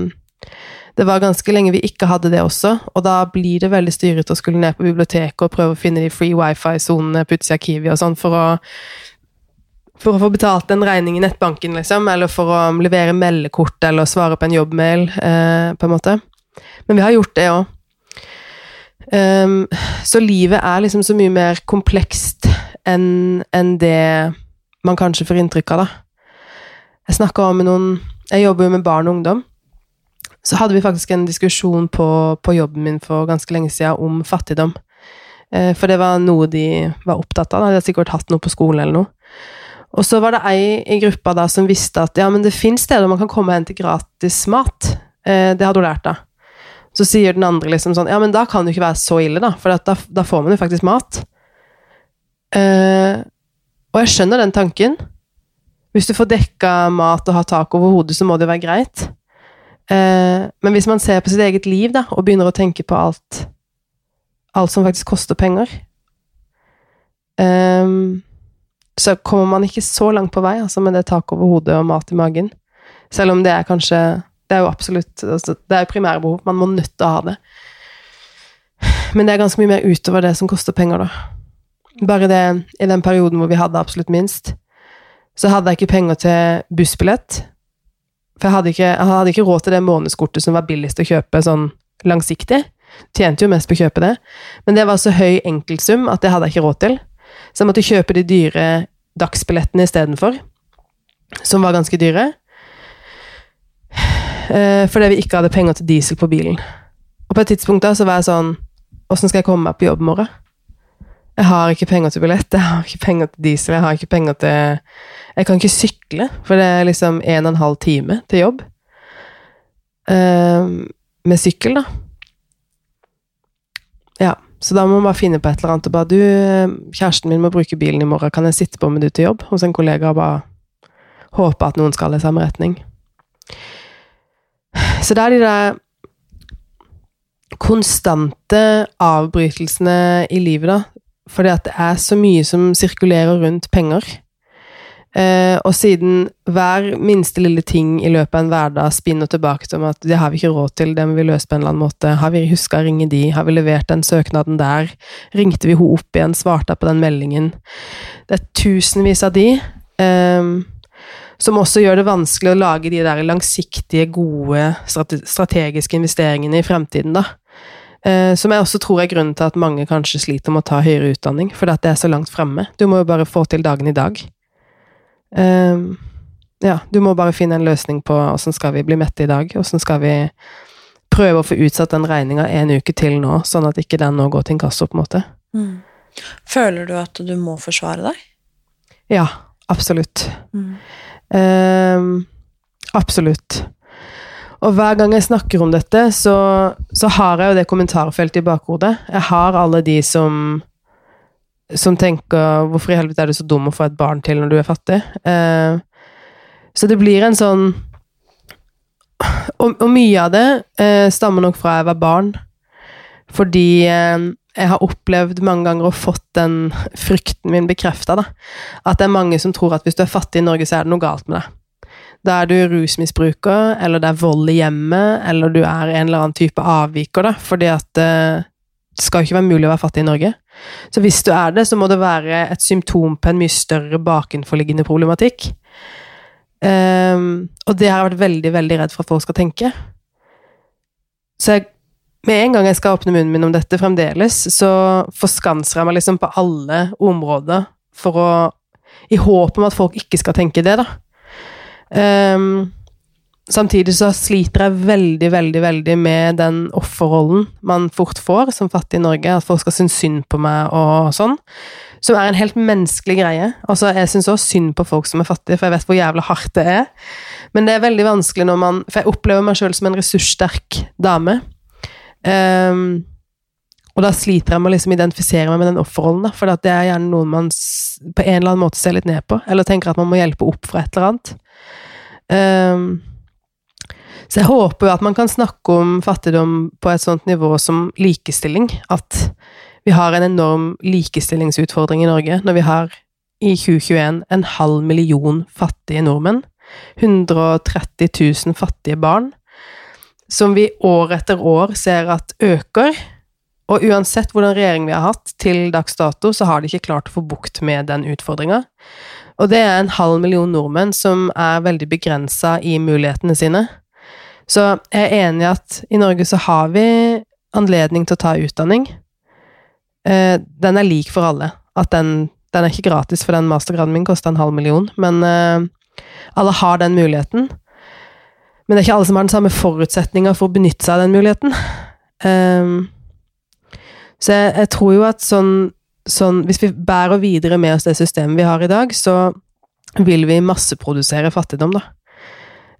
[0.96, 4.36] det var ganske lenge vi ikke hadde det også, og da blir det veldig styrete
[4.36, 7.64] å skulle ned på biblioteket og prøve å finne de free wifi-sonene på utsida av
[7.66, 8.46] Kiwi og sånn for å
[10.00, 14.08] for å få betalt en regning i nettbanken, liksom, eller for å levere meldekort eller
[14.10, 16.18] svare på en jobbmail, eh, på en måte.
[16.88, 17.66] Men vi har gjort det òg.
[19.14, 19.68] Um,
[20.04, 22.48] så livet er liksom så mye mer komplekst
[22.90, 24.34] enn en det
[24.86, 26.32] man kanskje får inntrykk av, da.
[27.06, 27.84] Jeg snakka med noen
[28.32, 29.44] Jeg jobber jo med barn og ungdom.
[30.42, 32.08] Så hadde vi faktisk en diskusjon på,
[32.42, 34.74] på jobben min for ganske lenge siden om fattigdom.
[35.54, 37.62] Uh, for det var noe de var opptatt av.
[37.62, 37.70] Da.
[37.70, 39.12] De hadde sikkert hatt noe på skolen eller noe.
[39.96, 42.84] Og så var det ei i gruppa da som visste at ja, men det fins
[42.84, 44.96] steder man kan komme og hente gratis mat.
[45.22, 46.25] Uh, det hadde hun lært, da.
[46.96, 49.20] Så sier den andre liksom sånn Ja, men da kan det jo ikke være så
[49.24, 51.22] ille, da, for da, da får man jo faktisk mat.
[52.56, 53.20] Eh,
[53.92, 54.96] og jeg skjønner den tanken.
[55.96, 58.64] Hvis du får dekka mat og har tak over hodet, så må det jo være
[58.64, 59.06] greit.
[59.92, 62.98] Eh, men hvis man ser på sitt eget liv, da, og begynner å tenke på
[62.98, 63.46] alt
[64.56, 65.68] Alt som faktisk koster penger
[67.44, 67.90] eh,
[68.96, 71.90] Så kommer man ikke så langt på vei, altså, med det tak over hodet og
[71.92, 72.50] mat i magen.
[73.14, 74.00] Selv om det er kanskje
[74.46, 76.42] Det er jo absolutt altså, Det er jo primærbehov.
[76.46, 77.36] Man må nødt til å ha det.
[79.16, 82.06] Men det er ganske mye mer utover det som koster penger, da.
[82.06, 82.44] bare det
[82.80, 84.54] i den perioden hvor vi hadde absolutt minst,
[85.36, 87.42] så hadde jeg ikke penger til bussbillett.
[88.36, 91.08] For jeg hadde ikke, jeg hadde ikke råd til det månedskortet som var billigst å
[91.08, 91.70] kjøpe sånn
[92.04, 92.62] langsiktig.
[93.16, 94.14] Tjente jo mest på å kjøpe det.
[94.68, 96.98] Men det var så høy enkeltsum at det hadde jeg ikke råd til.
[97.54, 98.66] Så jeg måtte kjøpe de dyre
[99.20, 100.40] dagsbillettene istedenfor,
[101.44, 102.34] som var ganske dyre.
[104.50, 106.60] Eh, fordi vi ikke hadde penger til diesel på bilen.
[107.30, 108.56] Og på et tidspunkt da så var jeg sånn
[109.14, 110.30] Åssen skal jeg komme meg på jobb i morgen?
[111.38, 114.10] Jeg har ikke penger til billett, jeg har ikke penger til diesel, jeg har ikke
[114.10, 114.80] penger til
[115.36, 118.64] Jeg kan ikke sykle, for det er liksom en og en halv time til jobb.
[120.10, 120.88] Uh,
[121.26, 121.84] med sykkel, da.
[124.22, 126.18] Ja, så da må man bare finne på et eller annet og bare Du,
[126.96, 129.44] kjæresten min må bruke bilen i morgen, kan jeg sitte på med du til jobb?
[129.52, 130.42] Hos en kollega og bare
[131.36, 132.80] håpe at noen skal i samme retning.
[135.02, 135.82] Så det er de der
[137.62, 138.62] konstante
[139.02, 140.82] avbrytelsene i livet, da.
[141.32, 144.06] Fordi at det er så mye som sirkulerer rundt penger.
[145.16, 149.86] Eh, og siden hver minste lille ting i løpet av en hverdag spinner tilbake til
[149.88, 151.86] at det har vi ikke råd til, det må vi løse på en eller annen
[151.86, 152.18] måte.
[152.20, 153.30] Har vi huska å ringe de?
[153.32, 154.92] Har vi levert den søknaden der?
[155.38, 156.36] Ringte vi henne opp igjen?
[156.36, 157.54] Svarte på den meldingen?
[158.28, 159.54] Det er tusenvis av de.
[160.04, 160.52] Eh,
[161.42, 167.16] som også gjør det vanskelig å lage de der langsiktige, gode, strategiske investeringene i fremtiden,
[167.18, 167.26] da.
[168.06, 170.82] Eh, som jeg også tror er grunnen til at mange kanskje sliter med å ta
[170.86, 172.68] høyere utdanning, fordi at det er så langt fremme.
[172.78, 174.22] Du må jo bare få til dagen i dag.
[175.36, 175.98] Um,
[176.64, 179.50] ja, du må bare finne en løsning på åssen skal vi bli mette i dag,
[179.58, 180.14] åssen skal vi
[181.16, 184.30] prøve å få utsatt den regninga en uke til nå, sånn at ikke den nå
[184.32, 185.24] går til inkasso, på en måte.
[185.56, 185.74] Mm.
[186.48, 188.22] Føler du at du må forsvare deg?
[189.12, 189.26] Ja,
[189.72, 190.28] absolutt.
[190.56, 190.78] Mm.
[191.34, 192.26] Um,
[192.94, 193.64] absolutt.
[194.66, 196.36] Og hver gang jeg snakker om dette, så,
[196.94, 198.96] så har jeg jo det kommentarfeltet i bakhodet.
[199.12, 200.62] Jeg har alle de som
[201.74, 204.50] som tenker 'Hvorfor i helvete er du så dum å få et barn til når
[204.50, 205.80] du er fattig?' Eh,
[206.76, 207.74] så det blir en sånn
[209.60, 212.34] Og, og mye av det eh, stammer nok fra jeg var barn.
[213.32, 214.20] Fordi eh,
[214.56, 218.16] jeg har opplevd mange ganger og fått den frykten min bekrefta.
[218.86, 220.88] At det er mange som tror at hvis du er fattig i Norge, så er
[220.88, 221.54] det noe galt med deg.
[222.26, 226.24] Da er du rusmisbruker, eller det er vold i hjemmet, eller du er en eller
[226.24, 228.48] annen type avviker, da, fordi at eh,
[228.96, 230.32] det skal jo ikke være mulig å være fattig i Norge.
[230.94, 234.00] Så hvis du er det, så må det være et symptom på en mye større
[234.02, 235.50] bakenforliggende problematikk.
[236.64, 239.74] Um, og det har jeg vært veldig, veldig redd for at folk skal tenke.
[241.44, 241.68] Så jeg,
[242.26, 244.70] med en gang jeg skal åpne munnen min om dette fremdeles, så
[245.16, 248.30] forskanser jeg meg liksom på alle områder for å
[249.12, 250.86] I håp om at folk ikke skal tenke det, da.
[251.94, 252.72] Um,
[253.52, 258.98] samtidig så sliter jeg veldig, veldig, veldig med den offerrollen man fort får som fattig
[258.98, 261.38] i Norge, at folk skal synes synd på meg og sånn.
[262.06, 263.52] Som er en helt menneskelig greie.
[263.70, 266.26] Altså, jeg syns også synd på folk som er fattige, for jeg vet hvor jævlig
[266.28, 266.86] hardt det er.
[267.54, 270.82] Men det er veldig vanskelig når man For jeg opplever meg sjøl som en ressurssterk
[271.02, 271.40] dame.
[272.26, 273.06] Um,
[273.96, 276.90] og da sliter jeg med å liksom identifisere meg med den offerrollen, for det er
[276.90, 280.00] gjerne noen man på en eller annen måte ser litt ned på, eller tenker at
[280.02, 281.36] man må hjelpe opp for et eller annet.
[282.26, 282.88] Um,
[284.26, 287.88] så jeg håper jo at man kan snakke om fattigdom på et sånt nivå som
[288.02, 288.68] likestilling.
[288.92, 289.30] At
[289.86, 292.90] vi har en enorm likestillingsutfordring i Norge når vi har
[293.46, 296.42] i 2021 en halv million fattige nordmenn.
[296.98, 299.32] 130 000 fattige barn.
[300.32, 302.98] Som vi år etter år ser at øker.
[303.72, 307.10] Og uansett hvordan regjering vi har hatt til dags dato, så har de ikke klart
[307.10, 308.64] å få bukt med den utfordringa.
[309.42, 313.66] Og det er en halv million nordmenn som er veldig begrensa i mulighetene sine.
[314.48, 316.86] Så jeg er enig i at i Norge så har vi
[317.58, 318.86] anledning til å ta utdanning.
[320.06, 321.50] Eh, den er lik for alle.
[321.76, 324.88] At den, den er ikke gratis, for den mastergraden min kosta en halv million.
[325.02, 325.66] Men eh,
[326.38, 327.50] alle har den muligheten.
[328.66, 331.04] Men det er ikke alle som har den samme forutsetninga for å benytte seg av
[331.04, 331.54] den muligheten.
[332.26, 332.76] Um,
[334.22, 335.50] så jeg, jeg, tror jo at sånn
[336.06, 339.34] sånn Hvis vi bærer videre med oss det systemet vi har i dag, så
[340.06, 341.82] vil vi masseprodusere fattigdom, da.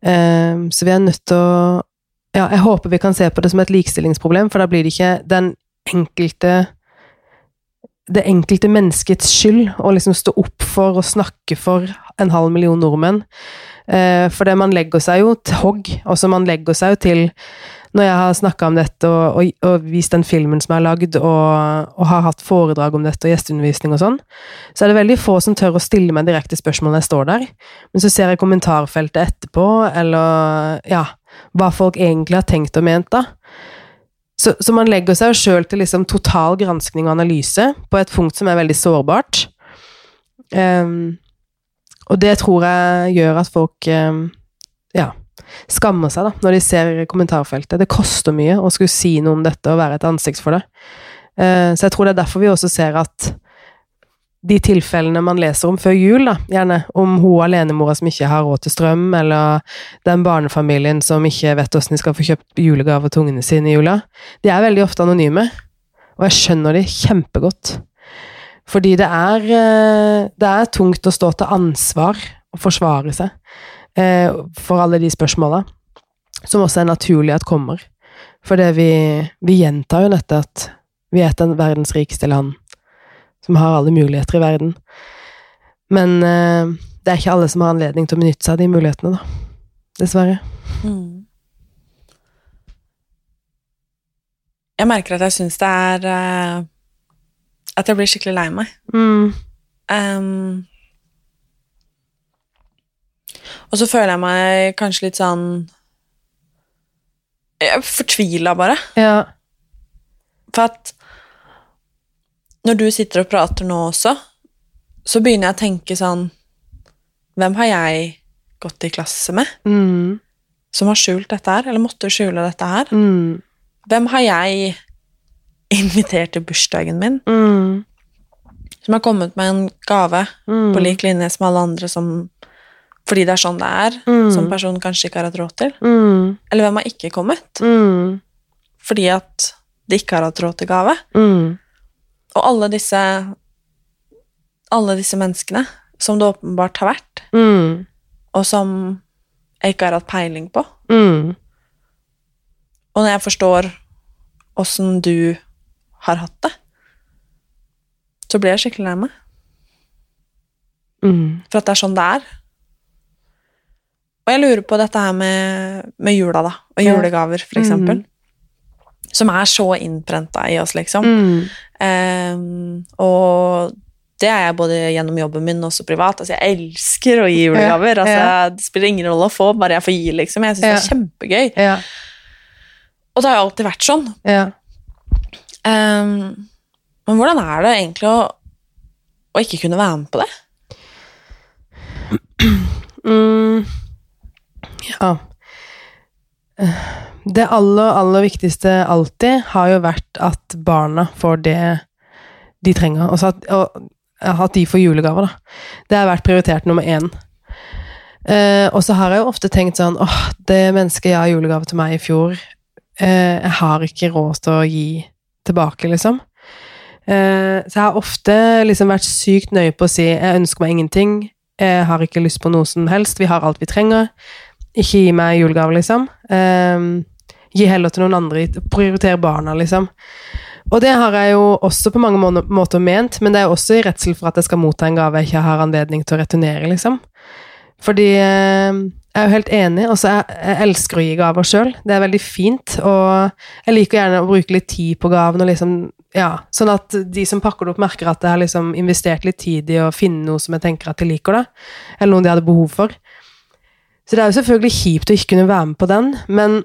[0.06, 1.82] Um, så vi er nødt til å
[2.36, 4.92] Ja, jeg håper vi kan se på det som et likestillingsproblem, for da blir det
[4.94, 5.54] ikke den
[5.88, 6.66] enkelte
[8.12, 11.88] det enkelte menneskets skyld å liksom stå opp for og snakke for
[12.22, 13.24] en halv million nordmenn.
[13.86, 15.90] Uh, for det man legger seg jo til hogg.
[16.10, 17.26] Også man legger seg jo til
[17.96, 21.16] når jeg har snakka om dette og, og, og, vist den filmen som har lagd,
[21.16, 24.18] og, og, har hatt foredrag om dette og gjesteundervisning og sånn,
[24.76, 27.30] så er det veldig få som tør å stille meg direkte spørsmål når jeg står
[27.30, 27.46] der.
[27.96, 31.06] Men så ser jeg kommentarfeltet etterpå, eller ja,
[31.56, 33.24] hva folk egentlig har tenkt og ment da.
[34.36, 38.36] Så, så man legger seg sjøl til liksom total granskning og analyse på et punkt
[38.36, 39.46] som er veldig sårbart.
[40.52, 41.16] Ehm,
[42.06, 44.28] og det tror jeg gjør at folk ehm,
[44.96, 45.10] ja,
[45.72, 47.80] skammer seg da, når de ser kommentarfeltet.
[47.82, 50.62] Det koster mye å skulle si noe om dette og være et ansikt for det.
[51.42, 53.34] Eh, så jeg tror det er derfor vi også ser at
[54.46, 58.44] de tilfellene man leser om før jul, da, gjerne om hun alenemora som ikke har
[58.46, 59.64] råd til strøm, eller
[60.06, 63.76] den barnefamilien som ikke vet hvordan de skal få kjøpt julegaver til ungene sine i
[63.78, 63.98] jula,
[64.46, 65.48] de er veldig ofte anonyme.
[66.16, 67.74] Og jeg skjønner de kjempegodt.
[68.70, 72.18] Fordi det er, eh, det er tungt å stå til ansvar
[72.56, 73.30] og forsvare seg
[73.98, 75.62] eh, for alle de spørsmåla,
[76.44, 77.84] som også er naturlig at kommer.
[78.46, 78.90] For vi,
[79.42, 80.70] vi gjentar jo dette at
[81.14, 82.54] vi er et verdens rikeste land
[83.46, 84.74] som har alle muligheter i verden.
[85.94, 86.74] Men eh,
[87.06, 89.42] det er ikke alle som har anledning til å benytte seg av de mulighetene, da.
[90.02, 90.40] Dessverre.
[90.82, 91.26] Mm.
[94.76, 96.66] Jeg merker at jeg syns det er
[97.76, 98.72] At jeg blir skikkelig lei meg.
[98.94, 99.34] Mm.
[99.92, 100.66] Um,
[103.70, 105.44] og så føler jeg meg kanskje litt sånn
[107.62, 108.78] Jeg Fortvila, bare.
[108.98, 109.20] Ja.
[110.56, 110.94] For at
[112.66, 114.16] når du sitter og prater nå også,
[115.06, 116.30] så begynner jeg å tenke sånn
[117.38, 118.06] Hvem har jeg
[118.64, 120.16] gått i klasse med mm.
[120.74, 122.90] som har skjult dette her, eller måtte skjule dette her?
[122.96, 123.44] Mm.
[123.92, 124.72] Hvem har jeg
[125.80, 127.84] invitert til bursdagen min, mm.
[128.86, 130.72] som har kommet med en gave mm.
[130.76, 132.14] på lik linje som alle andre som
[133.06, 134.30] fordi det er sånn det er, mm.
[134.34, 135.74] som personen kanskje ikke har hatt råd til?
[135.86, 136.38] Mm.
[136.50, 137.62] Eller hvem har ikke kommet?
[138.82, 139.52] Fordi at
[139.86, 140.96] de ikke har hatt råd til gave?
[142.36, 143.02] Og alle disse
[144.74, 145.62] Alle disse menneskene
[146.02, 147.86] som det åpenbart har vært, mm.
[148.36, 148.70] og som
[149.62, 150.66] jeg ikke har hatt peiling på.
[150.92, 151.36] Mm.
[152.96, 153.70] Og når jeg forstår
[154.60, 155.38] åssen du
[156.06, 156.54] har hatt det,
[158.32, 159.22] så blir jeg skikkelig lei meg.
[161.06, 161.46] Mm.
[161.52, 162.26] For at det er sånn det er.
[164.26, 168.02] Og jeg lurer på dette her med, med jula, da, og julegaver, for eksempel.
[168.02, 168.12] Mm
[169.16, 171.06] som er så innprenta i oss, liksom.
[171.06, 171.42] Mm.
[171.86, 173.76] Um, og
[174.22, 176.22] det er jeg både gjennom jobben min og også privat.
[176.24, 178.02] Altså, jeg elsker å gi julegaver.
[178.04, 178.50] Altså, ja.
[178.52, 180.48] Det spiller ingen rolle å få, bare jeg får gi, liksom.
[180.50, 180.76] Jeg syns ja.
[180.76, 181.50] det er kjempegøy.
[181.68, 181.80] Ja.
[183.16, 184.08] Og det har jo alltid vært sånn.
[185.66, 186.48] Um,
[187.06, 188.18] men hvordan er det egentlig å,
[189.34, 190.32] å, ikke kunne være med på det?
[193.06, 193.62] Mm.
[194.98, 195.12] Ja
[197.26, 201.62] det aller, aller viktigste alltid har jo vært at barna får det
[202.66, 203.10] de trenger.
[203.10, 203.90] At, og,
[204.22, 205.56] at de får julegaver, da.
[205.90, 207.10] Det har vært prioritert nummer én.
[208.26, 211.68] Uh, og så har jeg jo ofte tenkt sånn åh, det mennesket jeg har julegave
[211.70, 214.88] til meg i fjor, uh, jeg har ikke råd til å gi
[215.46, 216.20] tilbake, liksom.
[217.06, 220.76] Eh, så jeg har ofte liksom vært sykt nøye på å si jeg ønsker meg
[220.76, 221.18] ingenting,
[221.62, 224.10] jeg har ikke lyst på noe som helst, vi har alt vi trenger.
[224.76, 226.10] Ikke gi meg julegave, liksom.
[226.30, 227.04] Eh,
[227.56, 228.50] Gi heller til noen andre.
[228.72, 229.88] Prioritere barna, liksom.
[230.74, 233.84] Og det har jeg jo også på mange måter ment, men det er også i
[233.86, 236.68] redsel for at jeg skal motta en gave jeg ikke har anledning til å returnere,
[236.72, 236.98] liksom.
[237.86, 238.80] Fordi eh,
[239.16, 239.84] jeg er jo helt enig.
[239.88, 241.70] Altså, jeg, jeg elsker å gi gaver sjøl.
[241.88, 242.74] Det er veldig fint.
[242.84, 245.78] Og jeg liker gjerne å bruke litt tid på gaven, liksom
[246.16, 249.40] Ja, sånn at de som pakker det opp, merker at jeg har liksom investert litt
[249.40, 251.72] tid i å finne noe som jeg tenker at de liker, da.
[252.00, 252.96] Eller noe de hadde behov for.
[254.06, 256.62] Så det er jo selvfølgelig kjipt å ikke kunne være med på den, men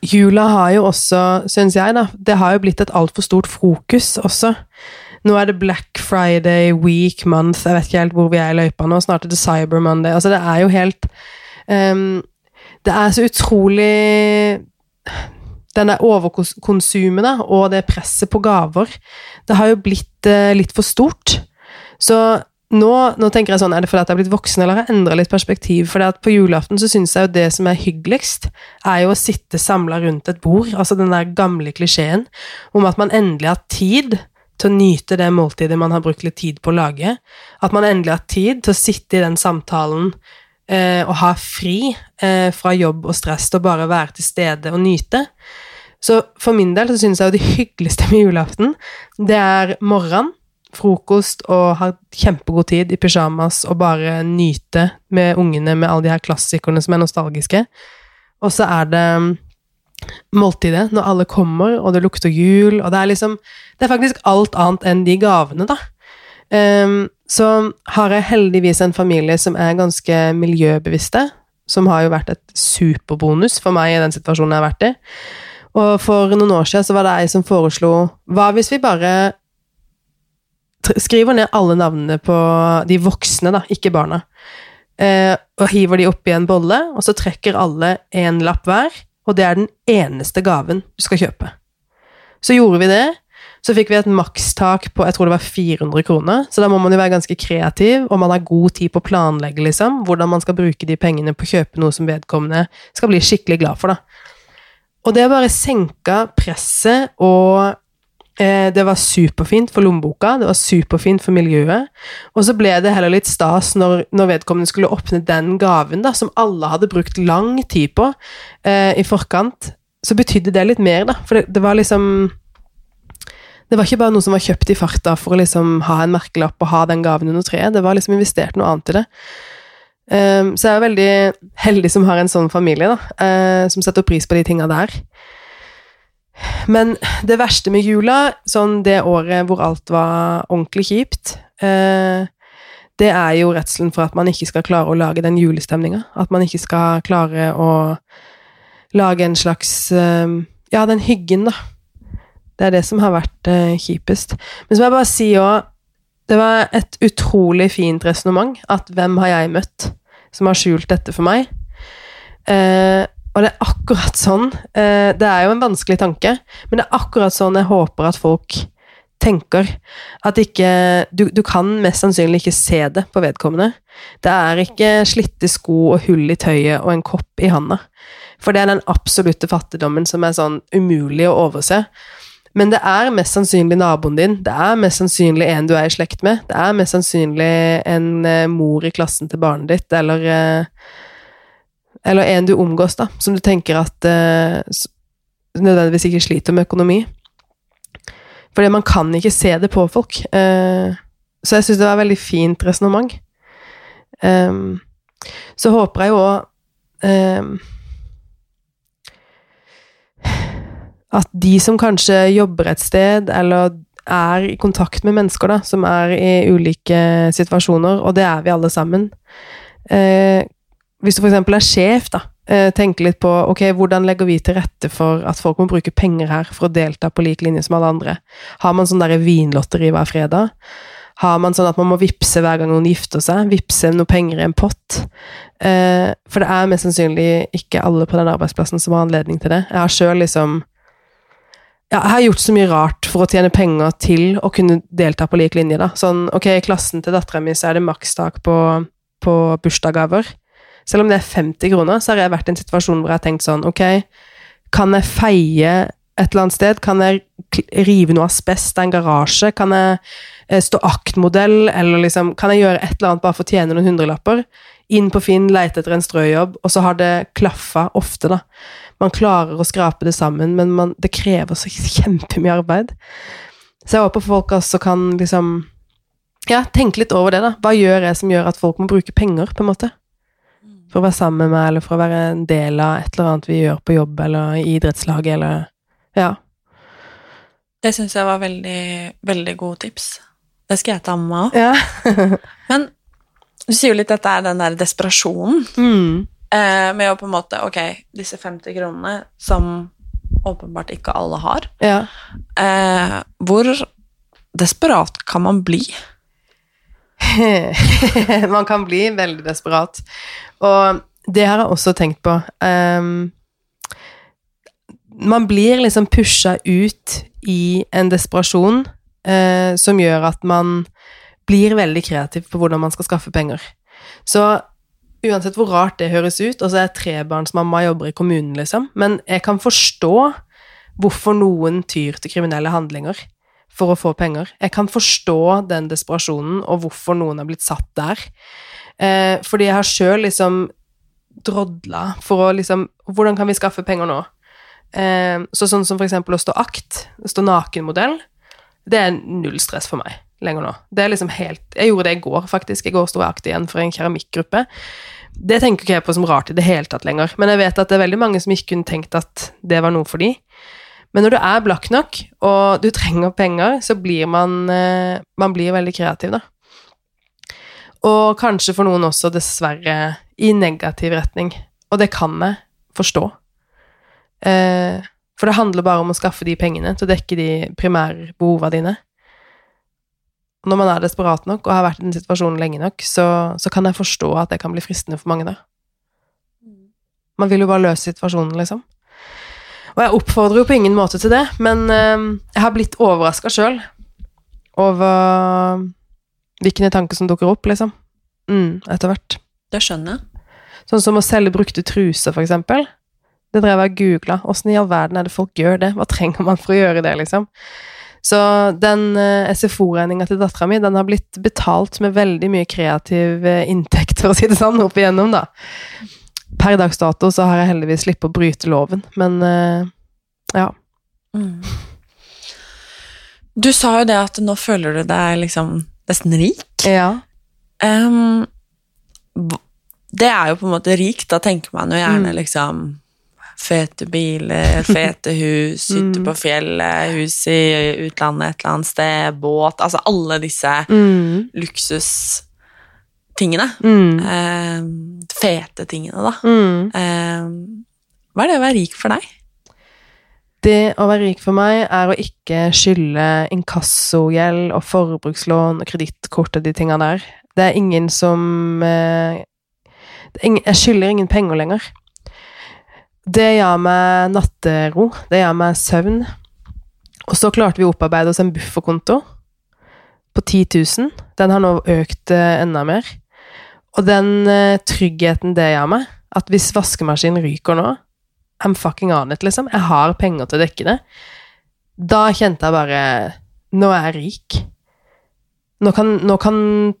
[0.00, 1.20] Jula har jo også,
[1.52, 4.54] syns jeg, da Det har jo blitt et altfor stort fokus også.
[5.28, 8.58] Nå er det Black Friday, Week, Month Jeg vet ikke helt hvor vi er i
[8.58, 8.98] løypa nå.
[9.04, 10.16] Snart er det Cyber Monday.
[10.16, 11.06] Altså, det er jo helt
[11.68, 12.22] um,
[12.84, 14.62] Det er så utrolig
[15.72, 18.90] Denne overkonsumet da, og det presset på gaver,
[19.48, 21.38] det har jo blitt uh, litt for stort.
[22.02, 22.18] Så
[22.72, 24.96] nå, nå, tenker jeg sånn, Er det fordi jeg har blitt voksen, eller har jeg
[24.96, 25.90] endra litt perspektiv?
[25.92, 28.48] For på julaften så syns jeg jo det som er hyggeligst,
[28.88, 30.72] er jo å sitte samla rundt et bord.
[30.72, 32.26] Altså den der gamle klisjeen
[32.72, 34.16] om at man endelig har tid
[34.60, 37.16] til å nyte det måltidet man har brukt litt tid på å lage.
[37.60, 40.12] At man endelig har tid til å sitte i den samtalen
[40.72, 44.72] eh, og ha fri eh, fra jobb og stress til å bare være til stede
[44.72, 45.26] og nyte.
[46.02, 48.72] Så for min del så syns jeg jo det hyggeligste med julaften,
[49.22, 50.32] det er morgenen
[50.72, 56.12] frokost og ha kjempegod tid i pysjamas og bare nyte med ungene med alle de
[56.14, 57.64] her klassikerne som er nostalgiske.
[58.42, 59.30] Og så er det mm,
[60.40, 63.38] måltidet, når alle kommer, og det lukter jul, og det er liksom
[63.78, 65.76] Det er faktisk alt annet enn de gavene, da.
[66.52, 67.48] Um, så
[67.94, 71.30] har jeg heldigvis en familie som er ganske miljøbevisste,
[71.70, 74.92] som har jo vært et superbonus for meg i den situasjonen jeg har vært i.
[75.78, 77.92] Og for noen år siden så var det ei som foreslo
[78.28, 79.12] Hva hvis vi bare
[81.00, 82.36] skriver ned alle navnene på
[82.90, 84.24] de voksne, da, ikke barna,
[84.98, 88.90] eh, og hiver de oppi en bolle, og så trekker alle én lapp hver,
[89.30, 91.52] og det er den eneste gaven du skal kjøpe.
[92.42, 93.04] Så gjorde vi det.
[93.62, 96.80] Så fikk vi et makstak på jeg tror det var 400 kroner, så da må
[96.82, 100.32] man jo være ganske kreativ, og man har god tid på å planlegge liksom, hvordan
[100.32, 103.78] man skal bruke de pengene på å kjøpe noe som vedkommende skal bli skikkelig glad
[103.78, 103.94] for.
[103.94, 104.02] da.
[105.06, 107.76] Og det bare senka presset, og
[108.42, 111.86] eh, det var superfint for lommeboka, det var superfint for miljøet.
[112.34, 116.14] Og så ble det heller litt stas når, når vedkommende skulle åpne den gaven, da,
[116.18, 118.10] som alle hadde brukt lang tid på
[118.66, 119.70] eh, i forkant.
[120.02, 121.18] Så betydde det litt mer, da.
[121.26, 122.30] For det, det var liksom
[123.72, 126.12] Det var ikke bare noe som var kjøpt i farta for å liksom ha en
[126.12, 127.72] merkelapp og ha den gaven under treet.
[127.72, 129.04] Det var liksom investert noe annet i det.
[130.12, 131.12] Um, så jeg er veldig
[131.62, 134.92] heldig som har en sånn familie, da, eh, som setter pris på de tinga der.
[136.68, 142.28] Men det verste med jula, sånn det året hvor alt var ordentlig kjipt, eh,
[143.00, 146.04] det er jo redselen for at man ikke skal klare å lage den julestemninga.
[146.12, 147.72] At man ikke skal klare å
[148.92, 150.42] lage en slags eh,
[150.72, 151.56] Ja, den hyggen, da.
[152.62, 154.36] Det er det som har vært eh, kjipest.
[154.68, 155.70] Men så må jeg bare si òg
[156.30, 158.54] Det var et utrolig fint resonnement.
[158.70, 159.88] At hvem har jeg møtt
[160.32, 161.50] som har skjult dette for meg?
[162.46, 163.02] Eh,
[163.34, 164.46] og det er akkurat sånn.
[164.78, 166.36] Eh, det er jo en vanskelig tanke,
[166.70, 168.60] men det er akkurat sånn jeg håper at folk
[169.22, 169.66] tenker.
[170.22, 170.70] At ikke
[171.10, 173.72] Du, du kan mest sannsynlig ikke se det på vedkommende.
[174.22, 177.82] Det er ikke slitte sko og hull i tøyet og en kopp i handa.
[178.42, 181.84] For det er den absolutte fattigdommen som er sånn umulig å overse.
[182.58, 185.94] Men det er mest sannsynlig naboen din, det er mest sannsynlig en du er i
[185.94, 187.52] slekt med, det er mest sannsynlig
[187.88, 190.90] en eh, mor i klassen til barnet ditt, eller eh,
[192.04, 194.58] Eller en du omgås, da, som du tenker at uh,
[195.54, 196.96] nødvendigvis ikke sliter med økonomi.
[198.54, 200.18] Fordi man kan ikke se det på folk.
[200.34, 200.98] Uh,
[201.44, 203.14] så jeg syns det var et veldig fint resonnement.
[204.18, 204.80] Um,
[205.54, 206.42] så håper jeg jo òg
[211.12, 213.74] at de som kanskje jobber et sted, eller
[214.08, 218.50] er i kontakt med mennesker da, som er i ulike situasjoner, og det er vi
[218.50, 219.10] alle sammen
[219.90, 220.42] eh,
[221.02, 221.36] Hvis du f.eks.
[221.38, 225.38] er sjef, da, eh, tenke litt på ok, hvordan legger vi til rette for at
[225.42, 228.16] folk må bruke penger her for å delta på lik linje som alle andre.
[228.62, 230.50] Har man sånn der vinlotteri hver fredag?
[231.22, 233.50] Har man sånn at man må vippse hver gang noen gifter seg?
[233.52, 235.02] Vippse noe penger i en pott?
[235.62, 239.52] Eh, for det er mest sannsynlig ikke alle på den arbeidsplassen som har anledning til
[239.52, 239.64] det.
[239.68, 240.62] Jeg har sjøl liksom
[241.92, 245.26] ja, jeg har gjort så mye rart for å tjene penger til å kunne delta
[245.28, 245.76] på lik linje.
[245.80, 245.90] da.
[245.98, 248.56] Sånn, ok, I klassen til dattera mi så er det makstak på,
[249.20, 250.30] på bursdagsgaver.
[250.88, 253.20] Selv om det er 50 kroner, så har jeg vært i en situasjon hvor jeg
[253.20, 253.82] har tenkt sånn Ok,
[254.74, 255.74] kan jeg feie
[256.18, 256.80] et eller annet sted?
[256.84, 257.22] Kan jeg
[257.86, 259.52] rive noe asbest av en garasje?
[259.56, 259.98] Kan jeg
[260.48, 263.76] eh, stå aktmodell, eller liksom Kan jeg gjøre et eller annet bare for å tjene
[263.76, 264.44] noen hundrelapper?
[264.92, 268.42] Inn på Finn, leite etter en strøjobb, og så har det klaffa ofte, da.
[269.00, 272.94] Man klarer å skrape det sammen, men man, det krever så kjempemye arbeid.
[273.84, 275.54] Så jeg håper folk også kan liksom
[276.50, 277.52] Ja, tenke litt over det, da.
[277.62, 279.92] Hva gjør jeg som gjør at folk må bruke penger, på en måte?
[280.90, 283.28] For å være sammen med meg, eller for å være en del av et eller
[283.30, 285.68] annet vi gjør på jobb, eller i idrettslaget, eller
[286.18, 286.34] Ja.
[287.82, 288.82] Det syns jeg var veldig,
[289.26, 290.20] veldig gode tips.
[290.70, 291.56] Det skal jeg ta med meg òg.
[291.58, 292.36] ja.
[292.70, 292.90] Men
[293.66, 296.14] du sier jo litt at det er den der desperasjonen mm.
[296.52, 297.78] Eh, med å på en måte Ok,
[298.16, 299.90] disse 50 kronene som
[300.48, 301.68] åpenbart ikke alle har.
[301.82, 301.98] Ja.
[302.58, 303.68] Eh, hvor
[304.58, 305.82] desperat kan man bli?
[308.56, 310.02] man kan bli veldig desperat.
[310.60, 312.40] Og det har jeg også tenkt på.
[312.64, 313.30] Um,
[315.22, 318.82] man blir liksom pusha ut i en desperasjon
[319.28, 320.82] uh, som gjør at man
[321.46, 323.62] blir veldig kreativ på hvordan man skal skaffe penger.
[324.24, 324.42] Så
[325.22, 328.88] uansett hvor rart det høres ut, og så er jeg trebarnsmamma jobber i kommunen, liksom,
[328.98, 330.16] men jeg kan forstå
[331.00, 333.18] hvorfor noen tyr til kriminelle handlinger
[333.72, 334.50] for å få penger.
[334.60, 338.20] Jeg kan forstå den desperasjonen, og hvorfor noen har blitt satt der.
[339.00, 340.66] Eh, fordi jeg har sjøl liksom
[341.46, 344.18] drodla for å liksom Hvordan kan vi skaffe penger nå?
[344.94, 348.18] Eh, så sånn som for eksempel å stå akt, stå nakenmodell,
[348.84, 350.72] det er null stress for meg lenger nå.
[350.90, 352.86] Det er liksom helt Jeg gjorde det i går, faktisk.
[352.86, 354.66] I går sto jeg akt igjen for en keramikkgruppe.
[355.32, 357.78] Det tenker ikke jeg på som rart i det hele tatt lenger, men jeg vet
[357.80, 360.34] at det er veldig mange som ikke kunne tenkt at det var noe for de.
[361.12, 365.52] Men når du er blakk nok, og du trenger penger, så blir man, eh, man
[365.56, 366.40] blir veldig kreativ, da.
[368.08, 371.52] Og kanskje for noen også, dessverre, i negativ retning.
[371.92, 372.56] Og det kan jeg
[372.98, 373.30] forstå.
[374.48, 375.00] Eh,
[375.38, 378.96] For det handler bare om å skaffe de pengene til å dekke de primærbehovene dine.
[380.62, 383.26] Når man er desperat nok og har vært i den situasjonen lenge nok, så,
[383.58, 385.56] så kan jeg forstå at det kan bli fristende for mange, da.
[387.40, 388.82] Man vil jo bare løse situasjonen, liksom.
[389.96, 393.50] Og jeg oppfordrer jo på ingen måte til det, men eh, jeg har blitt overraska
[393.52, 393.80] sjøl
[394.80, 395.82] over
[396.62, 397.90] hvilke tanker som dukker opp, liksom.
[398.50, 399.38] Mm, etter hvert.
[399.72, 400.44] Det skjønner jeg.
[400.90, 402.86] Sånn som å selge brukte truser, for eksempel.
[403.52, 404.38] Det drev jeg og googla.
[404.48, 405.92] Åssen i all verden er det folk gjør det?
[405.98, 407.46] Hva trenger man for å gjøre det, liksom?
[408.22, 408.38] Så
[408.78, 413.64] den uh, SFO-regninga til dattera mi, den har blitt betalt med veldig mye kreativ uh,
[413.66, 415.48] inntekt, for å si det sånn, opp igjennom, da.
[416.62, 419.90] Per dags dato så har jeg heldigvis sluppet å bryte loven, men uh,
[420.54, 420.68] ja.
[421.34, 421.58] Mm.
[423.54, 425.74] Du sa jo det at nå føler du deg liksom
[426.08, 426.64] nesten rik.
[426.86, 427.10] Ja.
[427.82, 428.46] Um,
[430.12, 432.36] det er jo på en måte rikt, da tenker man jo gjerne Mm.
[432.38, 432.82] liksom
[433.62, 436.24] Fete biler, fete hus, hytte Mm.
[436.26, 437.60] på fjellet, hus i
[438.08, 441.50] utlandet et eller annet sted, båt Altså alle disse Mm.
[441.54, 443.68] luksustingene.
[443.84, 444.18] Mm.
[444.20, 444.82] Eh,
[445.34, 446.32] fete tingene, da.
[446.42, 447.84] Um,
[448.34, 449.24] hva er det å være rik for deg?
[450.62, 456.56] Det å være rik for meg er å ikke skylde inkassogjeld og forbrukslån og kredittkort
[456.56, 457.18] og de tinga der.
[457.56, 458.40] Det er ingen som
[458.86, 459.42] eh,
[460.42, 461.82] Jeg skylder ingen penger lenger.
[463.22, 465.10] Det gjør meg nattero.
[465.30, 466.22] Det gjør meg søvn.
[467.28, 469.20] Og så klarte vi å opparbeide oss en bufferkonto
[470.32, 470.64] på 10
[470.98, 471.12] 000.
[471.38, 473.06] Den har nå økt eh, enda mer.
[473.94, 477.94] Og den eh, tryggheten det gjør meg, at hvis vaskemaskinen ryker nå,
[478.62, 479.68] I'm fucking on it, liksom.
[479.72, 480.98] Jeg har penger til å dekke det.
[481.98, 483.00] Da kjente jeg bare
[483.72, 484.56] Nå er jeg rik.
[485.82, 486.56] Nå kan, nå kan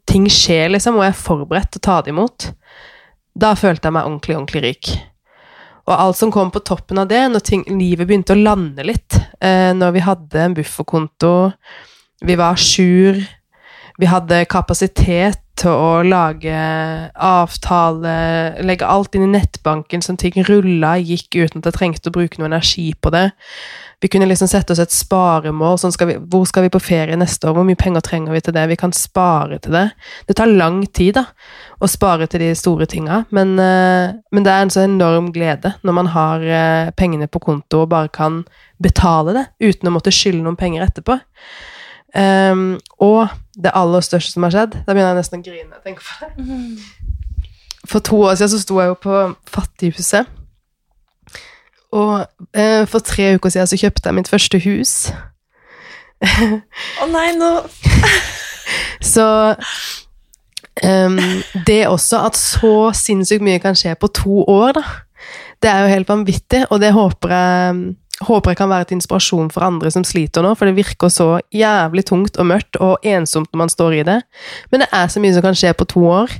[0.08, 2.46] ting skje, liksom, og jeg er forberedt til å ta det imot.
[3.36, 4.92] Da følte jeg meg ordentlig, ordentlig rik.
[5.92, 9.18] Og alt som kom på toppen av det, når ting, livet begynte å lande litt,
[9.44, 11.52] eh, når vi hadde en bufferkonto,
[12.24, 13.18] vi var sjur,
[14.00, 16.56] vi hadde kapasitet til å lage
[17.14, 18.16] avtale,
[18.66, 22.40] legge alt inn i nettbanken, sånn ting rulla, gikk uten at jeg trengte å bruke
[22.40, 23.28] noe energi på det.
[24.02, 25.76] Vi kunne liksom sette oss et sparemål.
[25.78, 27.54] Sånn skal vi, hvor skal vi på ferie neste år?
[27.54, 28.64] Hvor mye penger trenger vi til det?
[28.72, 29.84] Vi kan spare til det.
[30.26, 31.28] Det tar lang tid da,
[31.78, 35.76] å spare til de store tinga, men, eh, men det er en så enorm glede
[35.86, 38.42] når man har eh, pengene på konto og bare kan
[38.82, 41.20] betale det uten å måtte skylde noen penger etterpå.
[42.18, 45.78] Ehm, og det aller største som har skjedd Da begynner jeg nesten å grine.
[45.84, 46.82] tenker på det.
[47.88, 50.28] For to år siden så sto jeg jo på Fattighuset.
[51.92, 52.12] Og
[52.56, 54.92] uh, for tre uker siden så kjøpte jeg mitt første hus.
[56.22, 57.50] Å nei, nå
[59.12, 59.26] Så
[60.84, 61.18] um,
[61.66, 64.84] det også, at så sinnssykt mye kan skje på to år, da.
[65.62, 67.82] Det er jo helt vanvittig, og det håper jeg,
[68.26, 71.28] håper jeg kan være til inspirasjon for andre som sliter nå, for det virker så
[71.54, 74.20] jævlig tungt og mørkt og ensomt når man står i det.
[74.72, 76.36] Men det er så mye som kan skje på to år.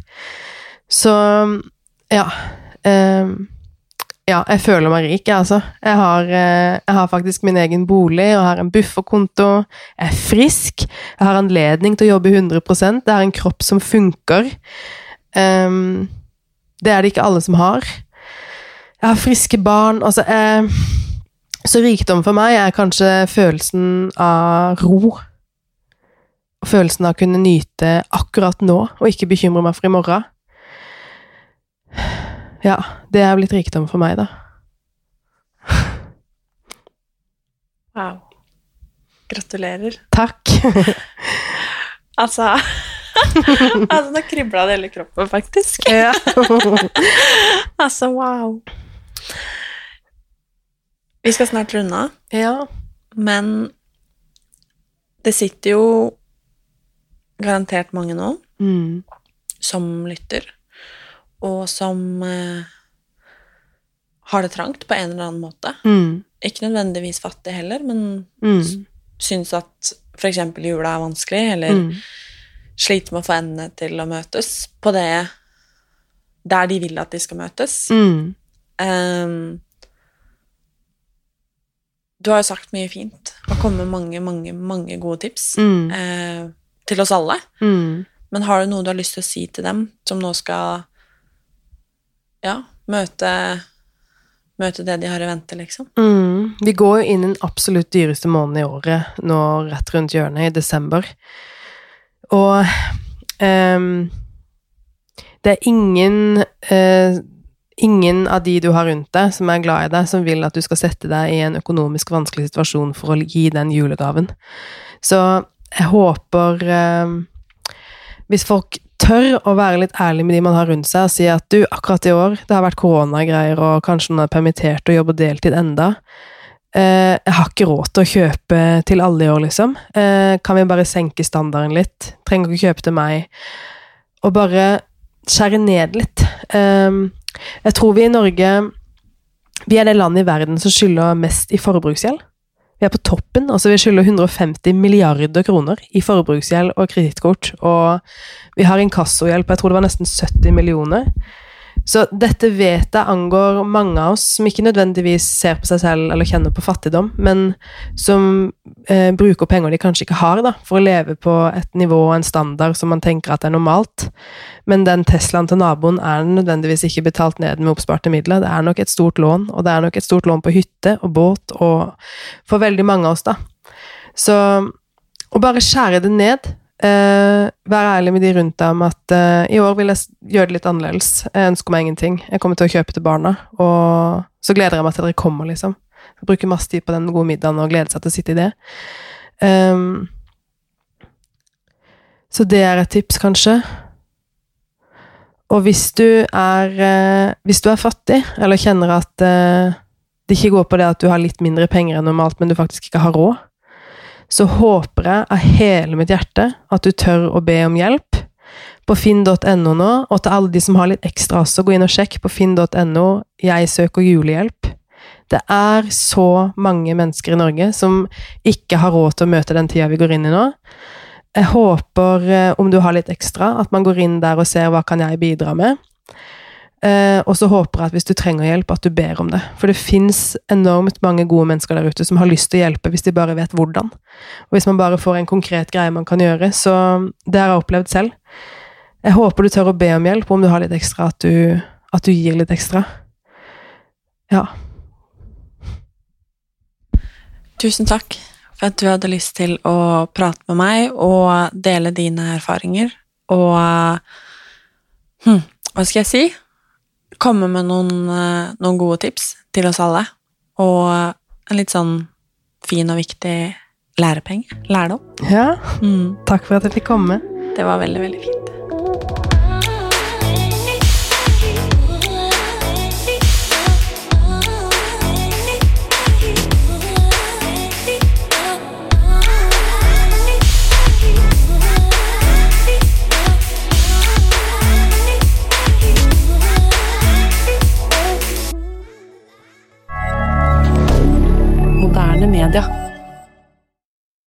[0.93, 1.15] Så
[2.13, 2.27] ja.
[2.85, 3.35] Eh,
[4.29, 5.59] ja, jeg føler meg rik, jeg, altså.
[5.83, 9.49] Jeg har, eh, jeg har faktisk min egen bolig, og har en bufferkonto.
[9.99, 10.85] Jeg er frisk.
[10.87, 12.63] Jeg har anledning til å jobbe 100
[13.07, 14.51] Jeg har en kropp som funker.
[15.35, 16.09] Ehm,
[16.85, 17.83] det er det ikke alle som har.
[19.03, 20.03] Jeg har friske barn.
[20.03, 20.71] Altså, jeg,
[21.69, 25.17] så rikdom for meg er kanskje følelsen av ro.
[26.67, 30.27] Følelsen av å kunne nyte akkurat nå, og ikke bekymre meg for i morgen.
[32.63, 32.79] Ja,
[33.11, 34.29] det er blitt rikdom for meg, da.
[37.97, 38.21] Wow.
[39.33, 40.01] Gratulerer.
[40.15, 40.41] Takk.
[42.21, 42.45] Altså
[43.93, 45.87] Altså, nå kribla det hele kroppen, faktisk.
[47.83, 48.59] Altså, wow.
[51.23, 52.67] Vi skal snart runde av, ja.
[53.15, 53.71] men
[55.23, 55.85] det sitter jo
[57.43, 59.03] garantert mange nå Mm.
[59.63, 60.45] som lytter,
[61.43, 62.65] og som eh,
[64.33, 65.73] har det trangt på en eller annen måte.
[65.85, 66.23] Mm.
[66.43, 68.87] Ikke nødvendigvis fattig heller, men Mm.
[69.19, 70.39] syns at f.eks.
[70.59, 71.93] jula er vanskelig, eller Mm.
[72.77, 75.29] sliter med å få endene til å møtes på det
[76.49, 77.89] der de vil at de skal møtes.
[77.91, 78.35] Mm.
[78.79, 79.61] Ehm,
[82.23, 85.91] du har jo sagt mye fint og kommet med mange, mange, mange gode tips Mm.
[85.97, 86.43] eh,
[86.87, 87.37] til oss alle.
[87.61, 88.05] Mm.
[88.33, 90.85] Men har du noe du har lyst til å si til dem, som nå skal
[92.43, 92.57] ja,
[92.91, 93.33] møte,
[94.59, 95.89] møte det de har i vente, liksom?
[95.99, 96.55] Mm.
[96.65, 99.39] Vi går jo inn i den absolutt dyreste måneden i året nå
[99.71, 101.07] rett rundt hjørnet, i desember.
[102.33, 102.65] Og
[103.43, 104.11] um,
[105.43, 107.19] det er ingen eh,
[107.83, 110.55] ingen av de du har rundt deg, som er glad i deg, som vil at
[110.55, 114.31] du skal sette deg i en økonomisk vanskelig situasjon for å gi den julegaven.
[115.03, 115.19] Så
[115.73, 117.13] jeg håper eh,
[118.31, 121.27] Hvis folk tør å være litt ærlig med de man har rundt seg, og si
[121.29, 124.97] at du, akkurat i år, det har vært koronagreier, og kanskje noen er permittert og
[125.01, 125.95] jobber deltid enda.
[126.73, 129.75] Eh, jeg har ikke råd til å kjøpe til alle i år, liksom.
[129.99, 132.15] Eh, kan vi bare senke standarden litt?
[132.29, 133.27] Trenger ikke kjøpe til meg.
[134.23, 134.69] Og bare
[135.29, 136.25] skjære ned litt.
[136.55, 137.03] Eh,
[137.65, 138.51] jeg tror vi i Norge
[139.69, 142.19] Vi er det landet i verden som skylder mest i forbruksgjeld.
[142.83, 143.51] Vi er på toppen.
[143.51, 147.53] altså Vi skylder 150 milliarder kroner i forbruksgjeld og kredittkort.
[147.61, 148.01] Og
[148.57, 151.07] vi har inkassogjeld på jeg tror det var nesten 70 millioner.
[151.89, 156.13] Så dette vet jeg angår mange av oss som ikke nødvendigvis ser på seg selv
[156.15, 157.55] eller kjenner på fattigdom, men
[157.99, 158.53] som
[158.87, 162.15] eh, bruker penger de kanskje ikke har, da, for å leve på et nivå og
[162.17, 164.09] en standard som man tenker at er normalt.
[164.71, 168.45] Men den Teslaen til naboen er nødvendigvis ikke betalt ned med oppsparte midler.
[168.45, 170.97] Det er nok et stort lån, og det er nok et stort lån på hytte
[171.03, 171.97] og båt og
[172.49, 173.37] for veldig mange av oss, da.
[174.15, 174.37] Så
[175.33, 176.53] å bare skjære det ned
[176.83, 180.51] Uh, vær ærlig med de rundt deg om at uh, i år vil jeg gjøre
[180.51, 181.11] det litt annerledes.
[181.29, 182.17] Jeg ønsker meg ingenting.
[182.27, 185.47] Jeg kommer til å kjøpe til barna, og så gleder jeg meg til dere kommer,
[185.47, 185.77] liksom.
[186.19, 188.41] Jeg bruker masse tid på den gode middagen og gleder seg til å sitte i
[188.41, 188.49] det.
[189.47, 190.09] Um,
[192.35, 193.61] så det er et tips, kanskje.
[195.55, 200.67] Og hvis du er uh, Hvis du er fattig, eller kjenner at det ikke går
[200.67, 203.15] på det at du har litt mindre penger enn normalt, men du faktisk ikke har
[203.15, 203.39] råd,
[204.33, 208.23] så håper jeg av hele mitt hjerte at du tør å be om hjelp
[208.89, 211.93] på finn.no nå, og til alle de som har litt ekstra også, gå inn og
[211.93, 213.09] sjekk på finn.no
[213.43, 214.73] 'Jeg søker julehjelp'.
[215.31, 218.07] Det er så mange mennesker i Norge som
[218.45, 220.53] ikke har råd til å møte den tida vi går inn i nå.
[221.33, 224.69] Jeg håper, eh, om du har litt ekstra, at man går inn der og ser
[224.69, 225.79] hva kan jeg bidra med.
[226.83, 229.39] Eh, og så håper jeg at hvis du trenger hjelp, at du ber om det.
[229.61, 232.91] For det fins enormt mange gode mennesker der ute som har lyst til å hjelpe,
[232.91, 233.93] hvis de bare vet hvordan.
[234.49, 236.51] Og hvis man bare får en konkret greie man kan gjøre.
[236.57, 236.73] Så
[237.27, 238.19] det har jeg opplevd selv.
[239.03, 241.63] Jeg håper du tør å be om hjelp, om du har litt ekstra, at du,
[241.95, 242.83] at du gir litt ekstra.
[244.33, 244.47] Ja.
[247.63, 248.19] Tusen takk
[248.59, 252.91] for at du hadde lyst til å prate med meg og dele dine erfaringer.
[253.31, 253.59] Og
[255.27, 255.43] hm,
[255.75, 256.25] hva skal jeg si?
[257.23, 260.05] Komme med noen, eh, noen, gode tips til oss alle.
[260.63, 262.09] Og en litt sånn
[262.67, 263.37] fin og viktig
[264.01, 264.63] lærepenge.
[264.73, 265.03] Lærdom.
[265.31, 265.57] Ja.
[265.83, 266.17] Mm.
[266.29, 267.21] Takk for at jeg fikk komme.
[267.57, 268.53] Det var veldig, veldig fint.
[292.27, 292.82] moderne media.